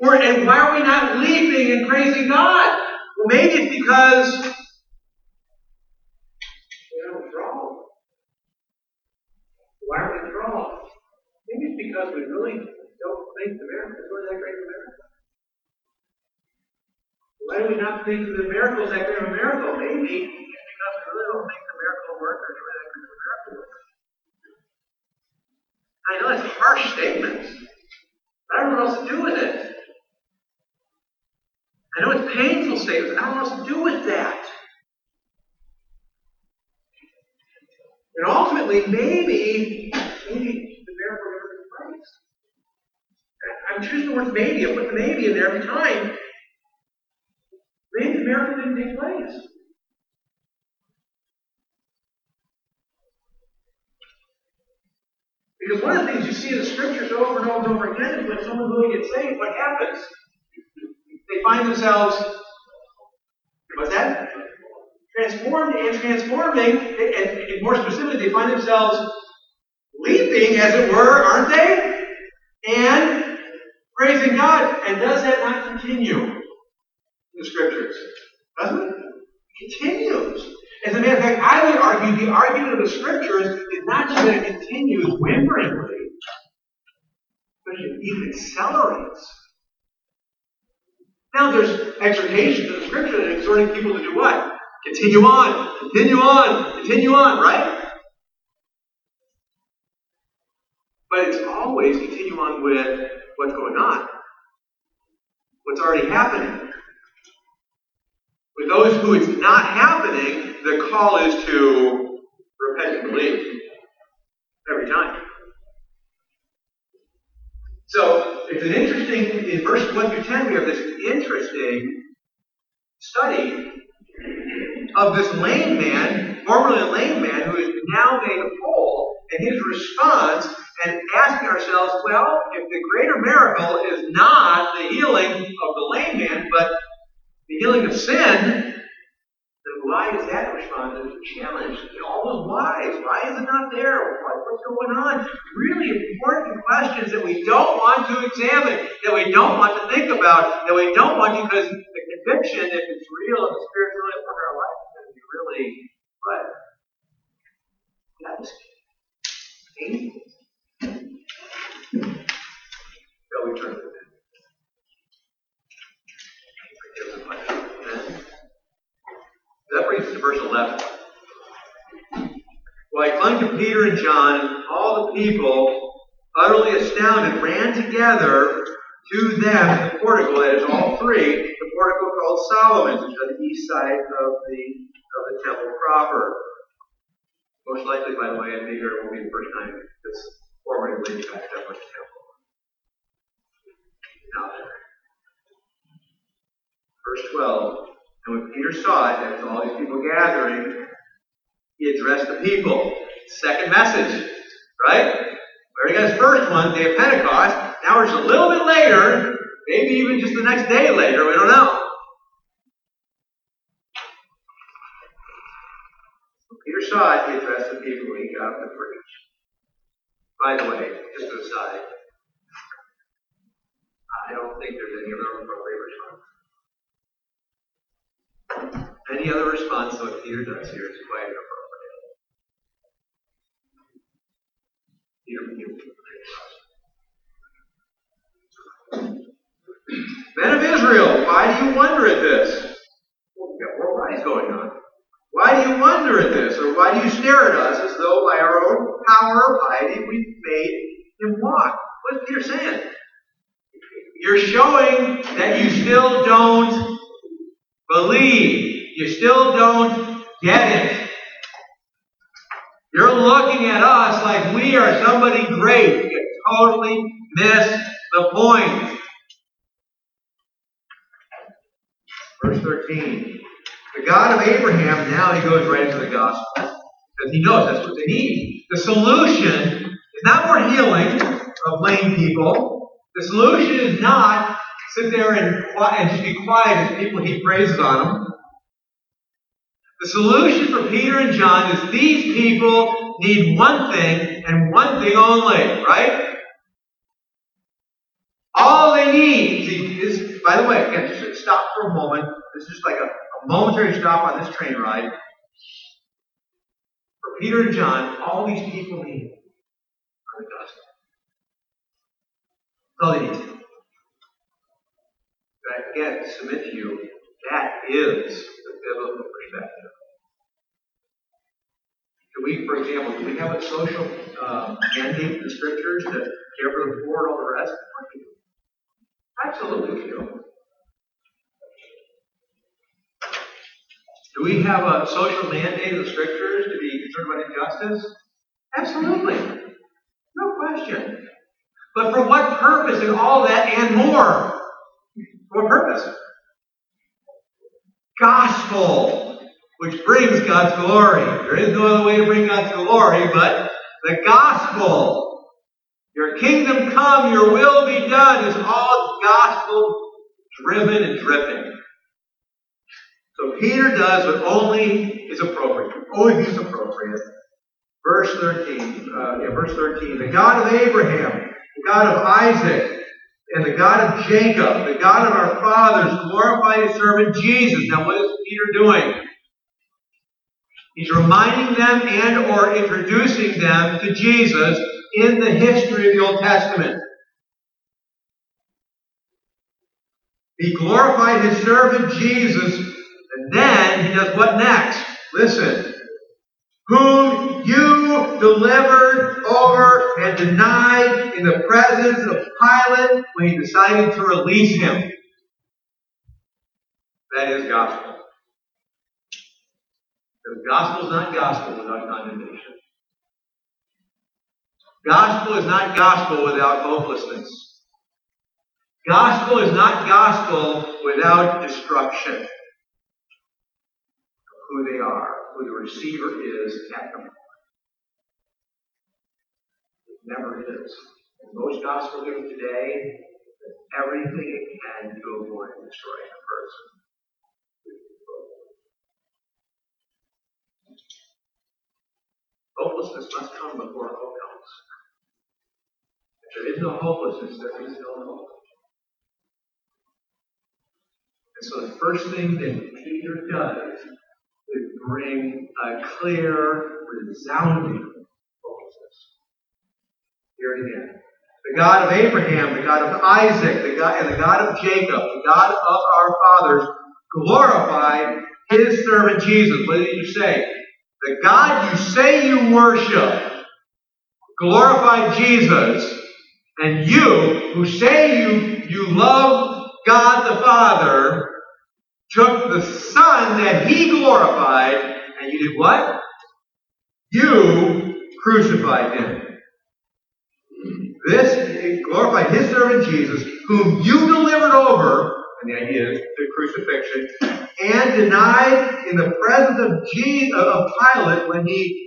[0.00, 2.78] We're, and why are we not leaping and praising God?
[3.16, 4.28] Well, maybe it's because
[6.92, 7.80] we don't draw.
[9.86, 10.84] Why are we drawn?
[11.48, 14.68] Maybe it's because we really don't think the miracle is really that great of a
[14.68, 15.04] miracle.
[17.44, 19.80] Why do we not think the miracle is that great of a miracle?
[19.80, 23.12] Maybe it's because we really don't think the miracle worker is really that great of
[23.14, 23.64] a miracle.
[26.08, 27.48] I know that's harsh statements,
[28.48, 29.70] but I don't know what else to do with it.
[31.96, 33.14] I know it's painful statements.
[33.18, 34.46] I don't know what else to do with that.
[38.16, 40.52] And ultimately, maybe, maybe
[40.86, 42.10] the miracle never took place.
[43.70, 44.66] I'm choosing the word maybe.
[44.66, 46.10] I put the maybe in there every time.
[47.94, 49.40] Maybe the miracle didn't take place.
[55.66, 57.92] Because one of the things you see in the scriptures over and over and over
[57.94, 60.04] again is when someone really gets saved, what happens?
[61.28, 62.22] They find themselves,
[63.76, 64.30] what's that?
[65.16, 69.10] Transformed and transforming, and, and more specifically, they find themselves
[69.98, 72.04] leaping, as it were, aren't they?
[72.68, 73.38] And
[73.96, 74.82] praising God.
[74.86, 76.42] And does that not continue in
[77.36, 77.96] the scriptures?
[78.60, 78.94] Doesn't it?
[79.60, 80.54] It continues.
[80.84, 84.08] As a matter of fact, I would argue the argument of the scriptures is not
[84.08, 86.08] just that it continues wimberingly,
[87.64, 89.26] but it even accelerates.
[91.34, 94.52] Now there's exhortations in the scripture that exhorting people to do what?
[94.84, 97.88] Continue on, continue on, continue on, right?
[101.10, 104.06] But it's always continue on with what's going on,
[105.62, 106.70] what's already happening.
[108.56, 112.18] With those who it's not happening, the call is to
[112.58, 113.60] repent and believe
[114.70, 115.20] every time.
[117.86, 122.02] So it's an interesting, in verse 1 through 10, we have this interesting
[122.98, 123.72] study
[124.96, 129.62] of this lame man, formerly a lame man, who is now made whole, and his
[129.66, 130.46] response,
[130.84, 136.18] and asking ourselves, well, if the greater miracle is not the healing of the lame
[136.18, 136.72] man, but
[137.48, 138.63] the healing of sin,
[139.84, 141.78] why is that response a challenge?
[142.06, 142.96] All those whys.
[143.04, 144.20] Why is it not there?
[144.24, 145.26] What's going on?
[145.56, 150.10] Really important questions that we don't want to examine, that we don't want to think
[150.10, 153.94] about, that we don't want to, because the conviction, if it's real and the Spirit's
[154.00, 155.64] really work in our life, is going to be really
[156.24, 156.44] what?
[158.24, 158.72] Devastating.
[159.78, 160.24] Painful.
[163.28, 163.93] Shall we turn
[169.74, 170.80] That brings us to verse 11.
[172.92, 175.92] Well, I clung to Peter and John, and all the people,
[176.38, 178.64] utterly astounded, ran together
[179.10, 183.34] to them the portico, that is all three, the portico called Solomon's, which is on
[183.34, 184.62] the east side of the,
[185.10, 186.36] of the temple proper.
[187.66, 191.02] Most likely, by the way, I think it will be the first time this former
[191.08, 191.74] lady got that temple.
[194.38, 194.50] Now.
[197.04, 197.93] Verse 12.
[198.26, 200.86] And when Peter saw it, there was all these people gathering,
[201.76, 202.92] he addressed the people.
[203.26, 204.30] Second message,
[204.86, 205.14] right?
[205.14, 207.56] We already got his first one, day of Pentecost.
[207.84, 209.34] Now just a little bit later,
[209.66, 211.80] Maybe even just the next day later, we don't know.
[216.64, 219.12] Peter saw it, he addressed the people when he got up to preach.
[220.42, 221.80] By the way, just an aside,
[224.28, 225.80] I don't think there's any other appropriate
[228.60, 228.93] response.
[229.12, 231.64] Any other response to what Peter does here is quite inappropriate.
[235.26, 235.42] Peter,
[240.36, 242.76] Men of Israel, why do you wonder at this?
[243.36, 244.70] Well, we've got going on.
[245.32, 246.58] Why do you wonder at this?
[246.58, 250.00] Or why do you stare at us as though by our own power or piety
[250.00, 250.72] we've made
[251.20, 251.76] him walk?
[252.02, 252.80] What's Peter saying?
[254.20, 256.98] You're showing that you still don't
[257.88, 258.73] believe.
[258.96, 261.10] You still don't get it.
[262.94, 266.10] You're looking at us like we are somebody great.
[266.10, 267.02] You totally
[267.34, 267.76] miss
[268.12, 269.00] the point.
[272.44, 273.40] Verse 13.
[273.96, 276.44] The God of Abraham, now he goes right into the gospel.
[276.56, 278.64] Because he knows that's what they need.
[278.70, 282.90] The solution is not more healing of lame people.
[283.16, 284.58] The solution is not
[284.94, 288.33] sit there and, and just be quiet as people heap praises on them.
[290.00, 295.16] The solution for Peter and John is these people need one thing and one thing
[295.16, 296.36] only, right?
[298.54, 302.24] All they need, see, is, by the way, again, just stop for a moment.
[302.54, 305.10] This is just like a, a momentary stop on this train ride.
[307.20, 309.30] For Peter and John, all these people need
[310.28, 310.82] are the gospel.
[313.00, 313.60] That's all they need.
[315.64, 317.08] But again, submit to you,
[317.50, 318.44] that is
[318.84, 319.90] biblical perspective.
[322.36, 324.06] Do we, for example, do we have a social
[324.42, 327.72] uh, mandate in the scriptures to care for the poor and all the rest?
[329.44, 330.40] Absolutely we do.
[334.36, 338.14] Do we have a social mandate in the scriptures to be concerned about injustice?
[338.76, 339.36] Absolutely.
[340.36, 341.28] No question.
[341.94, 344.60] But for what purpose and all that and more?
[345.52, 346.16] For what purpose?
[348.20, 349.40] Gospel,
[349.78, 351.24] which brings God's glory.
[351.24, 353.72] There is no other way to bring God's glory but
[354.04, 355.44] the gospel.
[356.14, 360.12] Your kingdom come, your will be done is all gospel
[360.64, 361.72] driven and dripping.
[363.36, 367.20] So Peter does what only is appropriate, only is appropriate.
[368.06, 370.18] Verse 13, uh, yeah, verse 13.
[370.18, 373.03] The God of Abraham, the God of Isaac,
[373.54, 377.84] and the God of Jacob, the God of our fathers, glorified his servant Jesus.
[377.88, 379.14] Now what is Peter doing?
[380.96, 384.78] He's reminding them and or introducing them to Jesus
[385.14, 387.00] in the history of the Old Testament.
[390.58, 394.98] He glorified his servant Jesus, and then he does what next?
[395.32, 395.93] Listen.
[396.88, 404.22] Whom you delivered over and denied in the presence of Pilate when he decided to
[404.22, 405.10] release him.
[407.36, 408.16] That is gospel.
[410.44, 412.74] The gospel is not gospel without condemnation.
[415.06, 417.82] Gospel is not gospel without hopelessness.
[419.06, 422.48] Gospel is not gospel without destruction of
[424.70, 427.34] who they are, who the receiver is at the moment.
[430.08, 430.92] It never is.
[431.42, 433.20] And most gospel giving today
[434.02, 436.86] everything it can to avoid destroying a person.
[442.76, 444.70] Hopelessness must come before hope comes.
[446.42, 448.48] If there is no hopelessness, there is no hope.
[451.56, 454.13] And so the first thing that Peter does
[455.08, 456.90] bring a clear,
[457.26, 457.98] resounding
[458.62, 459.16] focus.
[460.58, 461.14] Hear it again.
[461.70, 465.20] The God of Abraham, the God of Isaac, the God, and the God of Jacob,
[465.20, 466.88] the God of our fathers,
[467.32, 469.86] glorified his servant Jesus.
[469.86, 470.66] What did you say?
[471.22, 473.54] The God you say you worship
[474.58, 476.20] glorified Jesus,
[476.78, 481.50] and you, who say you, you love God the Father,
[482.34, 484.96] took the Son that He glorified,
[485.40, 486.20] and you did what?
[487.32, 489.42] You crucified Him.
[491.26, 497.28] This glorified His servant Jesus, whom you delivered over, and the idea is the crucifixion,
[497.82, 502.00] and denied in the presence of Jesus, of Pilate when he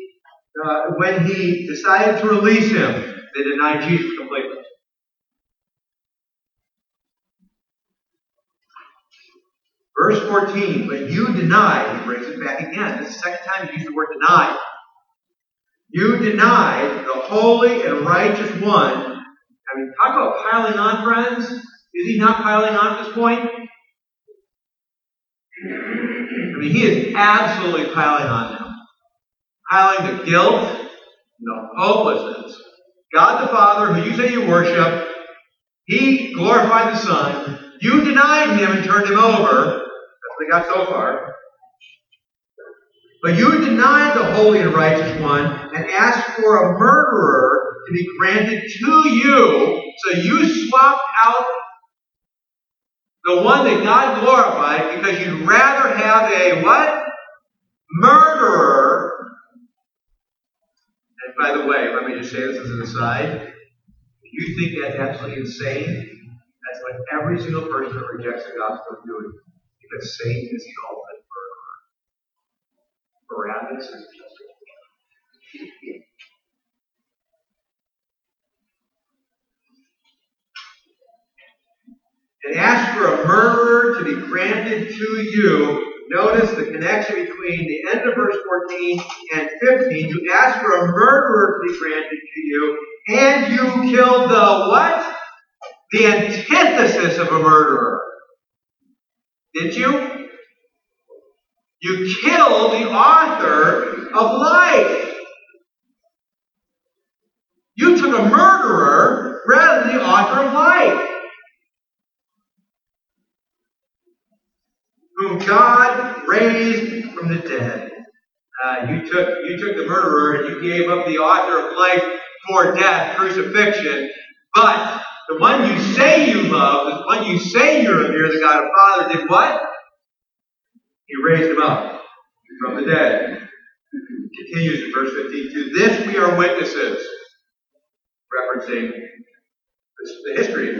[0.63, 3.15] uh, when he decided to release him.
[3.36, 4.57] They denied Jesus completely.
[10.00, 13.00] Verse 14, but you denied, he brings it back again.
[13.00, 14.58] This is the second time he used the word denied.
[15.89, 18.93] You denied the holy and righteous one.
[18.93, 21.50] I mean, talk about piling on, friends.
[21.50, 23.50] Is he not piling on at this point?
[25.66, 28.76] I mean, he is absolutely piling on now.
[29.70, 30.89] Piling the guilt,
[31.39, 32.62] the hopelessness.
[33.14, 35.10] God the Father, who you say you worship,
[35.86, 37.74] he glorified the Son.
[37.82, 39.86] You denied him and turned him over.
[40.39, 41.35] We got so far.
[43.23, 48.07] But you denied the holy and righteous one and asked for a murderer to be
[48.19, 49.93] granted to you.
[49.97, 51.45] So you swapped out
[53.25, 57.03] the one that God glorified because you'd rather have a what?
[57.91, 59.11] Murderer.
[61.25, 63.53] And by the way, let me just say this as an aside.
[64.31, 69.03] You think that's absolutely insane, that's what every single person that rejects the gospel is
[69.07, 69.33] doing.
[69.89, 71.77] Because Satan is the ultimate murderer.
[73.29, 74.38] Barabbas is just
[82.47, 85.93] and ask for a murderer to be granted to you.
[86.09, 88.38] Notice the connection between the end of verse
[88.69, 88.99] 14
[89.35, 90.09] and 15.
[90.09, 92.77] You ask for a murderer to be granted to you,
[93.09, 95.15] and you killed the what?
[95.91, 97.97] The antithesis of a murderer.
[99.60, 100.28] Did you?
[101.82, 105.16] You killed the author of life.
[107.76, 111.08] You took a murderer rather than the author of life.
[115.18, 117.91] whom God raised from the dead.
[118.64, 122.20] Uh, you took you took the murderer and you gave up the author of life
[122.47, 124.10] for death, crucifixion.
[124.53, 128.63] But the one you say you love, the one you say you're revere, the God
[128.63, 129.61] of Father, did what?
[131.05, 132.01] He raised him up
[132.63, 133.49] from the dead.
[134.38, 135.53] Continues in verse 15.
[135.53, 137.05] To this we are witnesses,
[138.38, 138.91] referencing
[140.25, 140.80] the history.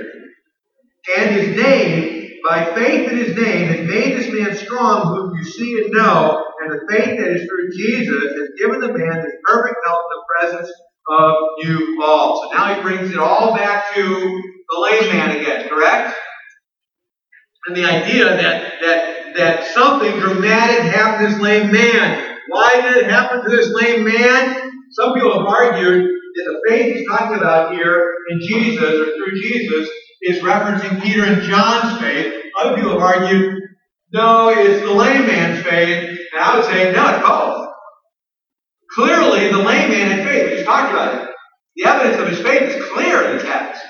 [1.18, 5.44] And his name by faith in his name has made this man strong, whom you
[5.44, 9.34] see and know, and the faith that is through Jesus has given the man this
[9.44, 10.72] perfect health in the presence
[11.10, 12.42] of you all.
[12.42, 16.16] So now he brings it all back to the lame man again, correct?
[17.68, 22.36] And the idea that that that something dramatic happened to this lame man.
[22.48, 24.72] Why did it happen to this lame man?
[24.92, 29.42] Some people have argued that the faith he's talking about here in Jesus or through
[29.42, 29.90] Jesus
[30.22, 32.34] is referencing Peter and John's faith.
[32.60, 33.62] Other people have argued,
[34.14, 36.20] no, it's the lame man's faith.
[36.34, 37.67] And I would say, no, it's both.
[38.98, 40.46] Clearly, the lame man had faith.
[40.50, 41.30] We just talked about it.
[41.76, 43.84] The evidence of his faith is clear in the text.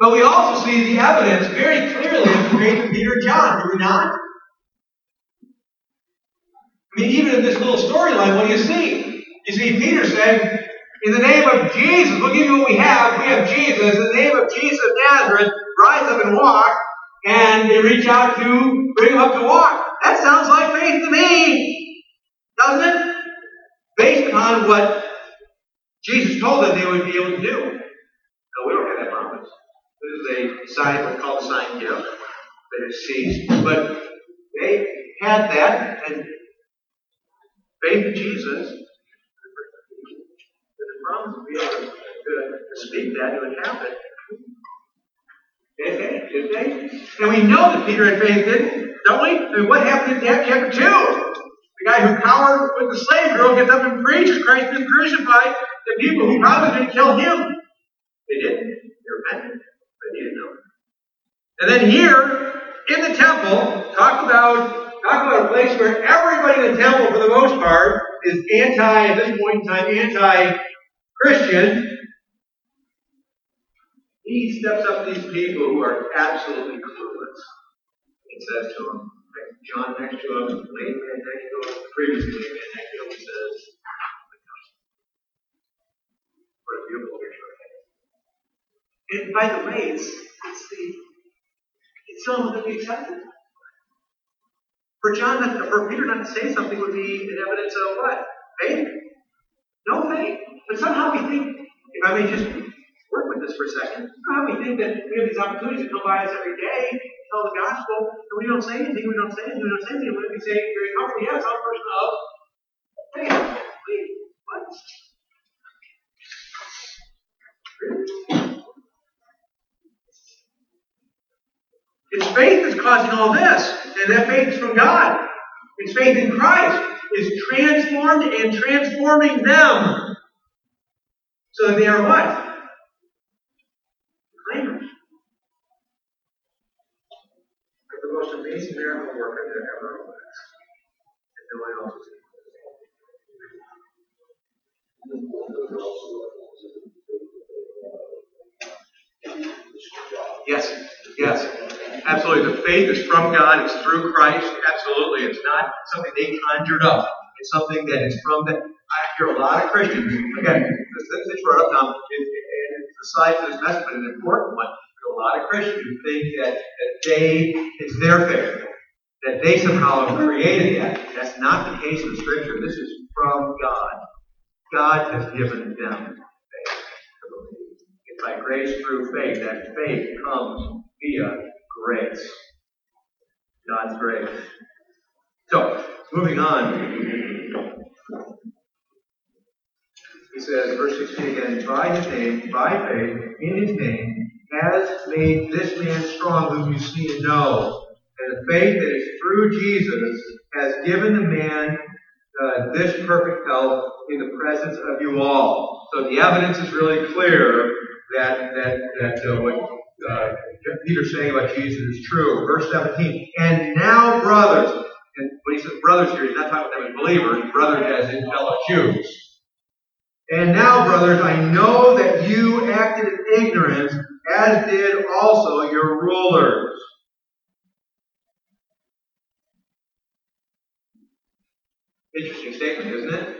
[0.00, 3.62] But we also see the evidence very clearly in the faith of Peter and John,
[3.62, 4.12] do we not?
[6.96, 9.24] I mean, even in this little storyline, what do you see?
[9.46, 10.58] You see Peter saying,
[11.04, 13.20] in the name of Jesus, we'll give you what we have.
[13.20, 13.94] We have Jesus.
[13.94, 16.76] In the name of Jesus of Nazareth, rise up and walk.
[17.26, 19.86] And they reach out to bring him up to walk.
[20.02, 22.04] That sounds like faith to me.
[22.58, 23.13] Doesn't it?
[23.96, 25.04] Based on what
[26.04, 27.60] Jesus told them they would be able to do.
[27.60, 29.48] No, we don't have that promise.
[30.02, 33.48] This is a sign, what's called a sign gift that is ceased.
[33.64, 34.02] But
[34.60, 34.86] they
[35.20, 36.24] had that, and
[37.82, 38.70] faith in Jesus
[40.78, 41.92] The promise to be able to,
[42.76, 43.94] speak that, it would happen.
[45.78, 46.88] Did they?
[47.20, 49.38] And we know that Peter had faith, didn't don't we?
[49.38, 51.23] I mean, what happened in chapter 2?
[51.84, 55.54] The guy who cowered with the slave girl gets up and preaches Christ been crucified
[55.54, 57.56] to people who probably didn't kill him.
[58.28, 58.68] They didn't.
[58.68, 60.50] They repented, but he didn't know.
[61.60, 66.74] And then here, in the temple, talk about talk about a place where everybody in
[66.74, 70.58] the temple, for the most part, is anti, at this point in time, anti
[71.22, 71.98] Christian,
[74.24, 77.40] he steps up to these people who are absolutely clueless.
[78.26, 79.10] He says to them,
[79.64, 83.10] John next to him, late man next to him, previously late man next to him,
[83.10, 83.54] says,
[86.64, 87.50] What a beautiful picture.
[89.10, 90.94] And by the way, it's, it's the
[92.08, 93.18] it's someone that we accepted.
[95.02, 98.26] For John, not, for Peter not to say something would be an evidence of what?
[98.60, 98.88] Faith?
[99.86, 100.38] No faith.
[100.68, 101.56] But somehow we think,
[101.92, 102.63] if I may just
[103.14, 105.90] work with this for a second, somehow we think that we have these opportunities to
[105.94, 106.90] come by us every day,
[107.30, 109.94] tell the gospel, and we don't say anything, we don't say anything, we don't say
[109.94, 110.18] anything.
[110.18, 111.30] We say very comfortably?
[111.30, 112.10] Yes, I'm a person of
[113.14, 113.38] faith.
[113.86, 114.06] Wait,
[114.50, 114.66] what?
[122.12, 123.62] It's faith that's causing all this.
[124.02, 125.28] And that faith is from God.
[125.78, 126.90] It's faith in Christ.
[127.16, 130.16] Is transformed and transforming them.
[131.52, 132.58] So that they are what?
[134.34, 134.88] Proclaimers.
[137.90, 140.14] They're the most amazing miracle worker there ever was.
[141.34, 142.14] And no one else is
[150.46, 150.64] Yes,
[151.18, 151.46] yes.
[152.06, 152.52] Absolutely.
[152.52, 153.64] The faith is from God.
[153.64, 154.52] It's through Christ.
[154.72, 155.26] Absolutely.
[155.26, 157.10] It's not something they conjured up.
[157.40, 158.52] It's something that is from the.
[158.52, 160.12] I hear a lot of Christians.
[160.38, 161.88] Again, this, this brought up now.
[161.90, 162.84] It, it,
[163.16, 164.66] size of this message, but an important one.
[165.10, 168.64] A lot of Christians think that, that they, it's their faith.
[169.24, 171.00] That they somehow created that.
[171.14, 172.58] That's not the case in Scripture.
[172.60, 173.94] This is from God.
[174.74, 176.82] God has given them faith
[178.06, 179.40] It's by grace through faith.
[179.40, 181.36] That faith comes via
[181.84, 182.30] grace.
[183.68, 184.28] God's grace.
[185.48, 186.94] So, moving on.
[190.34, 194.23] He says, verse 16 again, by his name, by faith, in his name,
[194.74, 197.86] has made this man strong whom you see and know.
[198.18, 200.20] And the faith that is through Jesus
[200.54, 201.78] has given the man
[202.42, 205.88] uh, this perfect health in the presence of you all.
[205.92, 207.72] So the evidence is really clear
[208.16, 210.32] that that that uh, what uh,
[210.86, 212.46] Peter's saying about Jesus is true.
[212.46, 213.28] Verse 17.
[213.38, 214.70] And now, brothers,
[215.16, 218.14] and when he says brothers here, he's not talking about them as believers, brothers as
[218.14, 219.24] in fellow Jews.
[220.30, 223.94] And now, brothers, I know that you acted in ignorance,
[224.30, 226.80] as did also your rulers.
[232.16, 233.36] Interesting statement, isn't it?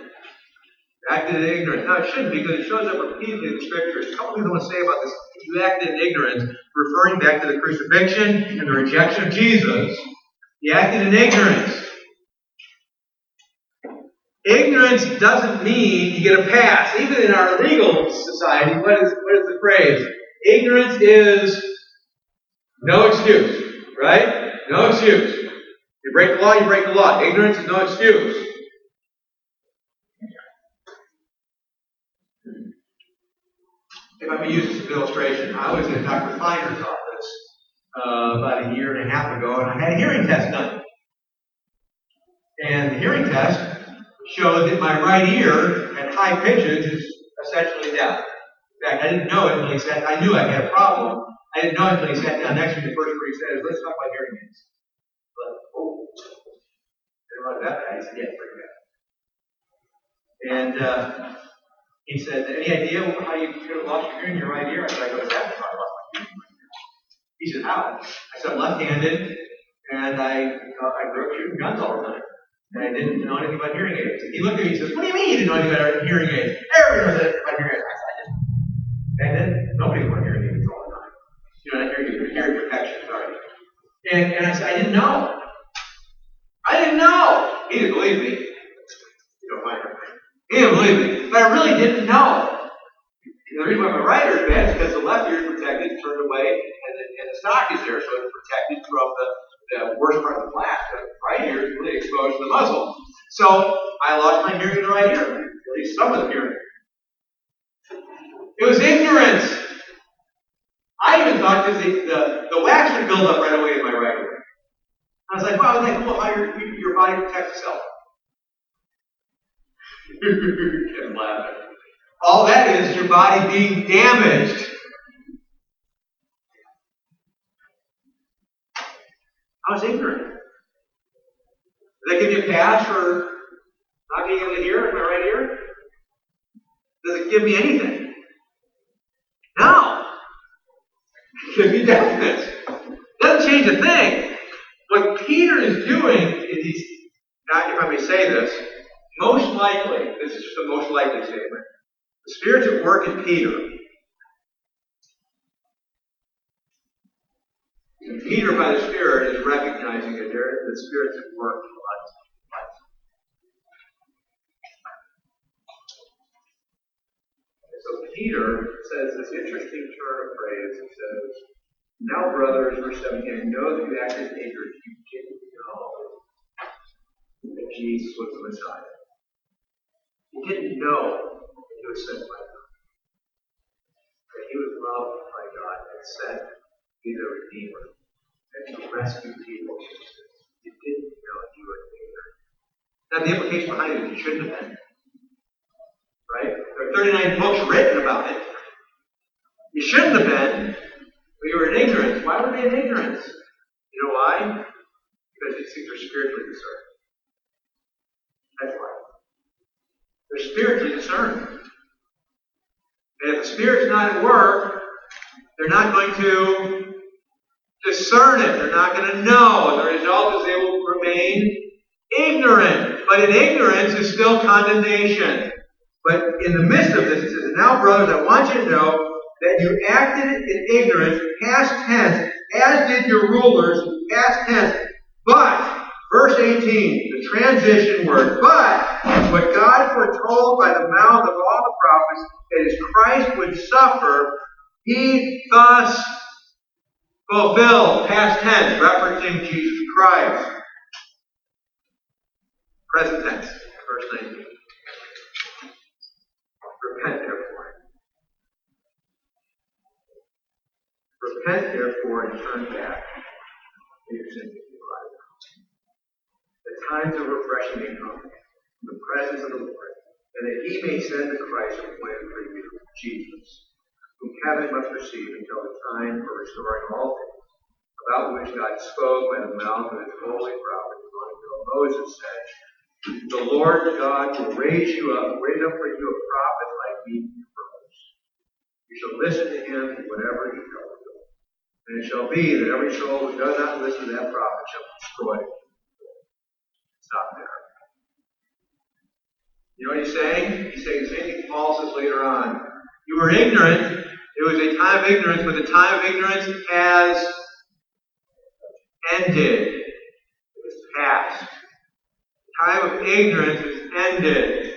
[1.11, 1.87] Acted in ignorance.
[1.87, 4.12] Now, it shouldn't be because it shows up repeatedly in the scriptures.
[4.12, 5.12] A couple things want to say about this.
[5.45, 9.97] You acted in ignorance, referring back to the crucifixion and the rejection of Jesus.
[10.61, 11.85] You acted in ignorance.
[14.47, 16.99] Ignorance doesn't mean you get a pass.
[16.99, 20.07] Even in our legal society, what is, what is the phrase?
[20.45, 21.64] Ignorance is
[22.82, 24.53] no excuse, right?
[24.68, 25.42] No excuse.
[26.05, 27.20] You break the law, you break the law.
[27.22, 28.47] Ignorance is no excuse.
[34.20, 36.38] If I may use this as an illustration, I was in Dr.
[36.38, 37.28] Finer's office
[37.97, 40.82] uh, about a year and a half ago, and I had a hearing test done.
[42.66, 43.61] And the hearing test
[44.28, 47.16] showed that my right ear at high pitches is
[47.47, 48.24] essentially deaf.
[48.85, 51.24] Fact, I didn't know it until he said, I knew I had a problem.
[51.57, 52.89] I didn't know it until he sat down next to me.
[52.89, 54.59] The first word he said is, let's talk about hearing aids.
[55.32, 56.07] But, oh,
[57.30, 57.97] didn't want that bad.
[57.97, 58.72] He said, yeah, pretty bad.
[60.45, 61.37] And uh,
[62.05, 64.85] he said, any idea how you could have lost your hearing in your right ear?
[64.85, 66.45] I said, I go, that's how I lost my hearing.
[67.41, 67.99] He said, how?
[68.03, 69.37] I said, left-handed,
[69.93, 72.20] and I, uh, I grew up shooting guns all the time.
[72.72, 74.22] And I didn't know anything about hearing aids.
[74.24, 75.61] And he looked at me and he says, what do you mean you didn't know
[75.62, 76.59] anything about hearing aids?
[76.76, 77.84] Everyone knows about hearing aids.
[79.20, 81.12] And then nobody wants hearing aids all the time.
[81.64, 83.34] You know, hearing, hearing protection, sorry.
[84.12, 85.40] And, and I said, I didn't know.
[86.66, 87.66] I didn't know.
[87.70, 88.30] He didn't believe me.
[89.42, 89.80] You don't mind.
[90.50, 91.30] He didn't believe me.
[91.30, 92.70] But I really didn't know.
[93.24, 95.46] And the reason why my right ear is bad is because the left ear is
[95.46, 99.26] protected, turned away, and the, and the stock is there, so it's protected from the,
[99.70, 100.82] the worst part of the blast.
[100.90, 102.96] The right ear is really exposed to the muzzle.
[103.30, 106.58] So I lost my hearing in the right ear, at least some of the hearing.
[108.59, 109.44] It was ignorance.
[111.02, 113.92] I even thought because the, the, the wax would build up right away in my
[113.92, 114.28] right ear.
[115.30, 116.46] I was like, wow, isn't that cool how your,
[116.78, 117.78] your body protects itself?
[120.22, 121.55] Ken's laughing.
[122.22, 124.57] All that is your body being damaged.
[129.68, 130.32] I was ignorant.
[132.07, 133.24] That give you a pass for
[134.16, 135.48] not being able to hear in my right ear?
[137.05, 138.03] Does it give me anything?
[139.59, 140.07] No.
[141.57, 142.55] Gives me deafness.
[143.20, 144.36] Doesn't change a thing.
[144.90, 146.84] What Peter is doing is he's,
[147.50, 148.52] not if I may say this,
[149.20, 151.62] most likely, this is a most likely statement,
[152.26, 153.50] the Spirit's at work in Peter.
[158.02, 162.23] And Peter, by the Spirit, is recognizing that the Spirit's at work in life.
[167.85, 170.74] So Peter says this interesting turn of phrase.
[170.80, 171.28] He says,
[172.01, 174.76] Now, brothers, verse 17, I know that you acted in ignorance.
[174.89, 175.85] You didn't know
[177.45, 178.95] that Jesus was the Messiah.
[180.32, 182.68] You didn't know that he was sent by God.
[184.32, 187.85] That he was loved by God and sent to be the Redeemer
[188.57, 189.76] and to rescue people
[190.64, 192.32] You didn't know he from sin.
[193.12, 194.84] Now, the implication behind it is you shouldn't have been.
[196.32, 196.52] Right?
[196.52, 198.42] There are 39 books written about it.
[199.74, 202.24] You shouldn't have been, but you were in ignorance.
[202.24, 203.26] Why were they in ignorance?
[203.92, 204.64] You know why?
[205.34, 206.84] Because these things are spiritually discerned.
[208.60, 208.90] That's why.
[210.30, 211.60] They're spiritually discerned.
[213.22, 214.82] And if the Spirit's not at work,
[215.58, 216.94] they're not going to
[217.84, 218.58] discern it.
[218.58, 219.78] They're not going to know.
[219.78, 221.56] And the result is they will remain
[222.18, 223.04] ignorant.
[223.08, 225.52] But in ignorance is still condemnation.
[226.07, 229.20] But in the midst of this, it says, Now, brothers, I want you to know
[229.40, 234.90] that you acted in ignorance, past tense, as did your rulers, past tense.
[235.26, 241.62] But, verse 18, the transition word, but what God foretold by the mouth of all
[241.64, 244.38] the prophets, that his Christ would suffer,
[244.84, 246.02] he thus
[247.30, 250.50] fulfilled, past tense, referencing Jesus Christ.
[252.94, 254.44] Present tense, verse 19.
[256.84, 257.74] Repent, therefore.
[261.47, 263.05] Repent, therefore, and turn back
[263.95, 264.55] to your sins
[266.64, 268.32] The times of refreshing may come from
[268.84, 269.92] the presence of the Lord,
[270.36, 272.64] and that he may send the Christ appointed for you,
[273.03, 273.66] Jesus,
[274.20, 277.45] whom heaven must receive until the time for restoring all things,
[278.09, 282.42] about which God spoke by the mouth of his holy prophet, until Moses said,
[283.30, 287.16] The Lord God will raise you up, raise up for you a prophet like me
[287.53, 287.97] from us.
[288.90, 290.93] You shall listen to him in whatever he tells.
[291.87, 294.80] And it shall be that every soul who does not listen to that prophet shall
[294.80, 295.47] be destroyed.
[297.01, 297.47] Stop there.
[299.76, 300.72] You know what he's saying?
[300.72, 302.61] He's saying the same thing Paul says later on.
[303.07, 304.07] You were ignorant.
[304.37, 307.26] It was a time of ignorance, but the time of ignorance has
[309.18, 309.68] ended.
[309.68, 309.85] It
[310.64, 311.45] was past.
[312.47, 314.74] The time of ignorance is ended.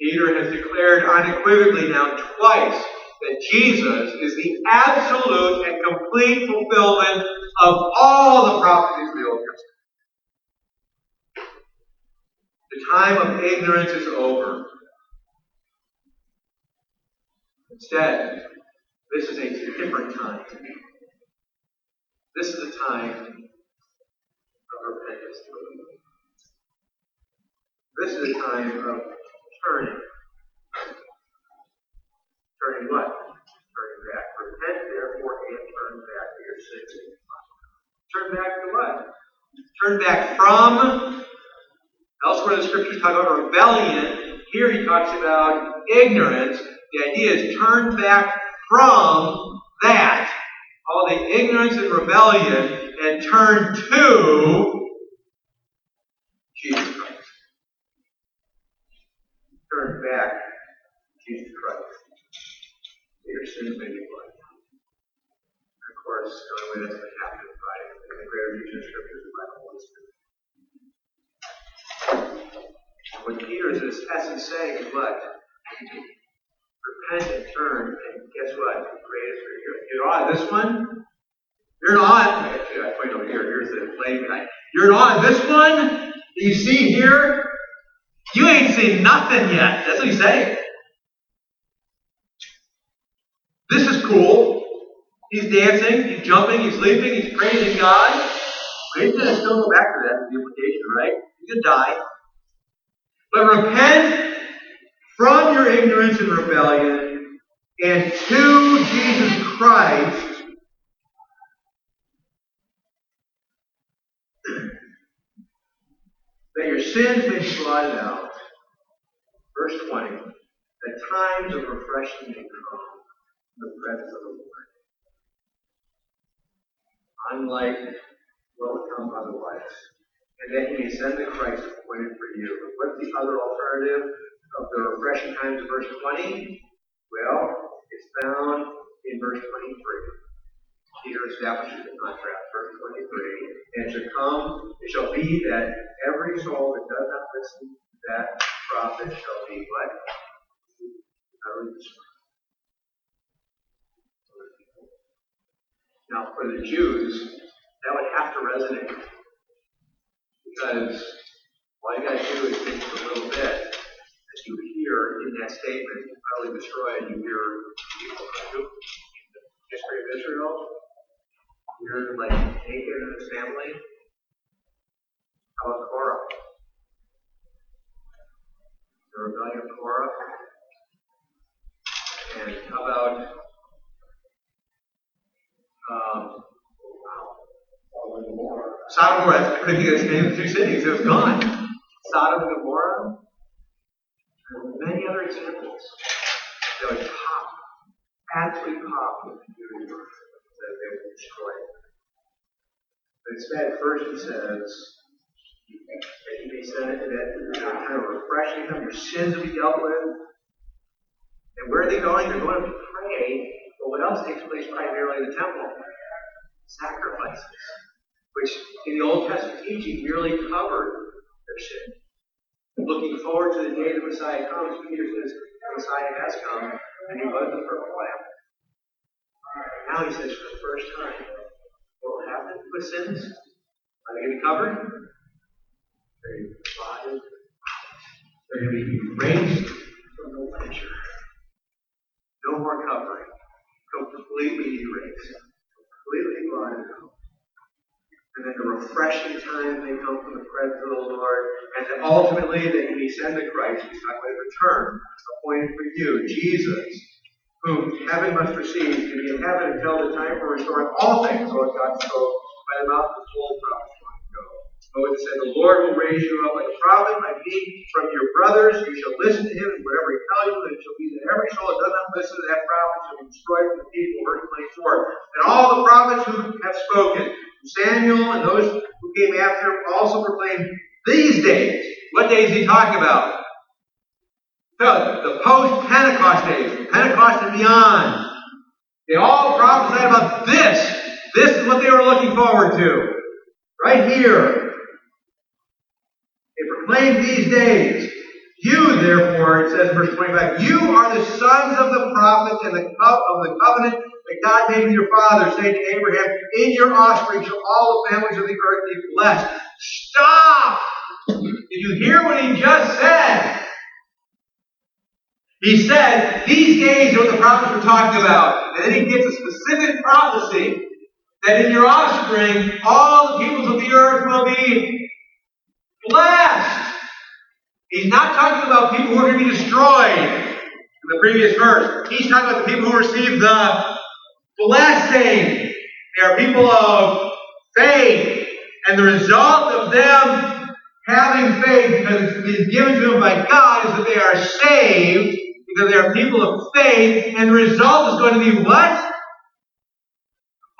[0.00, 2.84] Peter has declared unequivocally now twice
[3.22, 7.26] that Jesus is the absolute and complete fulfillment
[7.62, 9.70] of all the prophecies of the Old Testament.
[12.70, 14.66] The time of ignorance is over.
[17.70, 18.42] Instead,
[19.14, 20.40] this is a different time.
[22.36, 25.38] This is a time of repentance.
[27.98, 29.00] This is a time of
[29.66, 30.00] turning.
[32.60, 33.08] Turning what?
[33.08, 34.24] Turning back.
[34.36, 36.92] Repent, therefore, and turn back to your sins.
[38.12, 39.14] Turn back to what?
[39.82, 41.24] Turn back from.
[42.26, 44.40] Elsewhere the scriptures talk about rebellion.
[44.52, 46.58] Here he talks about ignorance.
[46.92, 48.38] The idea is turn back
[48.68, 50.30] from that.
[50.92, 54.88] All the ignorance and rebellion and turn to
[56.56, 57.28] Jesus Christ.
[59.72, 61.79] Turn back to Jesus Christ
[63.60, 63.92] sins may.
[63.92, 63.96] Of
[66.00, 67.76] course, the only way that's going to happen is by
[68.08, 70.12] the greater of Scriptures and by the Holy Spirit.
[73.24, 75.12] What Peter is in essence saying is what?
[76.80, 78.76] Repent and turn, and guess what?
[78.80, 81.04] Great is your You're not this one?
[81.82, 82.48] You're not.
[82.48, 83.42] Actually, I point over here.
[83.44, 83.92] Here's the
[84.28, 84.46] guy.
[84.74, 87.44] You're on this one that you see here.
[88.34, 89.84] You ain't seen nothing yet.
[89.86, 90.56] That's what he's saying.
[93.70, 94.64] This is cool.
[95.30, 98.28] He's dancing, he's jumping, he's leaping, he's praising God.
[98.94, 101.12] But he's going to still go back to that, the implication, right?
[101.38, 101.96] He's going to die.
[103.32, 104.34] But repent
[105.16, 107.38] from your ignorance and rebellion
[107.84, 110.26] and to Jesus Christ.
[116.56, 118.30] that your sins may be blotted out.
[119.56, 120.16] Verse 20.
[120.16, 122.99] That times of refreshing may come
[123.60, 124.66] the presence of the Lord.
[127.32, 127.78] Unlike
[128.56, 129.72] what would come otherwise.
[130.40, 132.48] And that he the Christ appointed for you.
[132.64, 136.60] But what's the other alternative of the refreshing times of verse 20?
[137.12, 137.40] Well,
[137.92, 138.72] it's found
[139.04, 139.76] in verse 23.
[141.04, 143.04] Peter establishes the contrast, verse 23.
[143.76, 145.72] And it shall come, it shall be that
[146.08, 149.92] every soul that does not listen to that prophet shall be what?
[151.44, 152.10] Utterly destroyed.
[156.10, 157.38] Now, for the Jews,
[157.82, 158.98] that would have to resonate.
[160.44, 160.98] Because
[161.82, 165.40] all you got to do is think for a little bit as you hear in
[165.40, 166.02] that statement,
[166.36, 167.42] utterly destroyed, you hear
[168.02, 169.40] people from the
[169.70, 170.66] history of Israel.
[171.80, 173.70] You hear like Achan and his family.
[175.62, 176.18] How about Korah?
[179.12, 180.08] the rebellion of Korah?
[182.40, 183.49] And how about
[185.90, 186.42] um,
[188.90, 189.56] Sodom and Gomorrah?
[189.56, 190.84] I couldn't think of the name of two cities.
[190.84, 191.40] It was gone.
[192.12, 193.18] Sodom and Gomorrah.
[194.50, 195.82] And many other examples
[196.82, 197.46] that would pop,
[198.36, 200.14] absolutely pop with the universe
[200.58, 201.54] that they would destroy.
[203.24, 204.96] But instead, first it says,
[205.70, 209.82] that you may send it that kind of refreshing time, your sins will be dealt
[209.82, 210.18] with.
[211.58, 212.28] And where are they going?
[212.28, 213.59] They're going to pray.
[213.80, 215.66] But what else takes place primarily in the temple?
[216.66, 217.44] Sacrifices,
[218.36, 218.52] which
[218.86, 220.92] in the Old Testament teaching merely covered
[221.48, 221.94] their sin.
[222.86, 226.70] Looking forward to the day the Messiah comes, Peter says, the Messiah has come,
[227.08, 228.20] and he was the perfect lamb.
[229.90, 231.26] Now he says, for the first time,
[232.00, 233.18] what will happen with sins?
[233.26, 234.74] Are they going to be covered?
[236.22, 237.30] They're going to be
[238.50, 239.68] They're going to be erased
[240.16, 240.88] from the ledger.
[242.46, 242.79] No more.
[244.08, 245.28] Completely erased.
[245.76, 247.12] Completely blotted out.
[248.36, 251.44] And then the refreshing time may come from the presence of the Lord.
[251.76, 255.00] And then ultimately that may send the Christ, he's talking about return,
[255.42, 256.86] appointed for you, Jesus,
[257.62, 261.50] whom heaven must receive to be in heaven until the time for restoring all things,
[261.50, 262.32] Lord God spoke
[262.70, 263.89] by the mouth of the holy prophet.
[264.96, 267.56] Moses said, The Lord will raise you up like a prophet, like me,
[267.94, 268.82] from your brothers.
[268.82, 271.50] You shall listen to him, and whatever he tells you, it shall be that every
[271.54, 274.18] soul that does not listen to that prophet shall be destroyed from the people.
[274.26, 274.98] Verse 24.
[275.30, 277.22] And all the prophets who have spoken,
[277.78, 280.66] Samuel and those who came after him, also proclaimed
[281.06, 281.86] these days.
[282.12, 283.46] What days he talking about?
[284.80, 288.26] So, the post Pentecost days, Pentecost and beyond.
[289.08, 290.78] They all prophesied about this.
[291.34, 293.12] This is what they were looking forward to.
[293.84, 294.59] Right here.
[297.00, 298.12] These days.
[298.62, 302.94] You, therefore, it says verse 25, you are the sons of the prophets and the
[303.00, 306.26] co- of the covenant that God made with your father, saying to Abraham,
[306.58, 309.60] In your offspring shall all the families of the earth be blessed.
[309.78, 310.80] Stop!
[311.28, 313.64] Did you hear what he just said?
[315.62, 318.78] He said, These days are what the prophets were talking about.
[318.78, 320.86] And then he gives a specific prophecy
[321.46, 324.99] that in your offspring all the peoples of the earth will be
[326.10, 326.94] blessed.
[327.88, 332.08] He's not talking about people who are going to be destroyed in the previous verse.
[332.08, 333.96] He's talking about the people who receive the
[334.58, 335.72] blessing.
[336.16, 337.32] They are people of
[337.76, 338.48] faith.
[338.86, 340.74] And the result of them
[341.06, 345.38] having faith, because it's been given to them by God, is that they are saved,
[345.66, 347.34] because they are people of faith.
[347.36, 349.12] And the result is going to be what?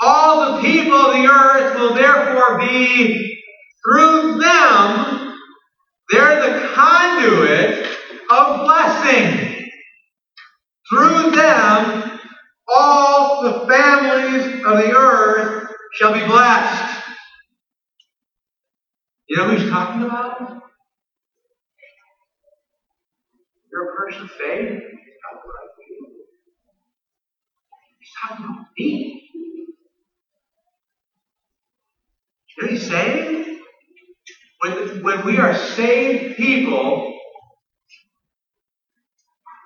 [0.01, 3.30] All the people of the earth will therefore be,
[3.85, 5.37] through them,
[6.11, 7.87] they're the conduit
[8.31, 9.71] of blessing.
[10.91, 12.21] Through them,
[12.77, 17.03] all the families of the earth shall be blessed.
[19.29, 20.63] You know who he's talking about?
[23.73, 24.83] You're a person of faith.
[27.99, 29.31] He's talking about me.
[32.57, 33.60] You know what he's saying?
[34.61, 37.19] When, when we are saved people,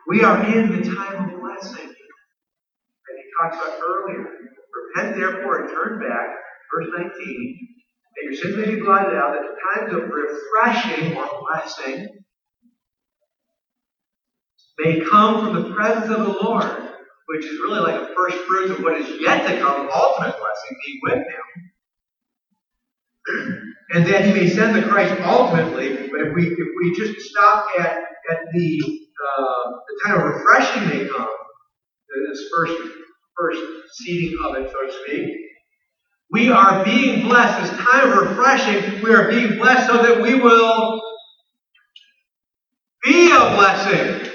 [0.08, 4.26] we are in the time of blessing that he talked about earlier.
[4.96, 6.36] Repent therefore and turn back,
[6.74, 7.68] verse 19,
[8.16, 12.08] that your sins may be blotted out, that the times of refreshing or blessing
[14.78, 16.66] may come from the presence of the Lord,
[17.28, 20.76] which is really like a first fruit of what is yet to come, ultimate blessing,
[20.86, 21.24] being with
[23.28, 23.52] Him
[23.94, 26.08] and that he may send the Christ ultimately.
[26.10, 27.96] But if we if we just stop at
[28.30, 31.28] at the uh, the time of refreshing may come,
[32.28, 32.74] this first
[33.38, 33.62] first
[33.94, 35.30] seeding of it, so to speak.
[36.30, 37.70] We are being blessed.
[37.70, 41.00] This time of refreshing, we are being blessed so that we will
[43.04, 44.30] be a blessing.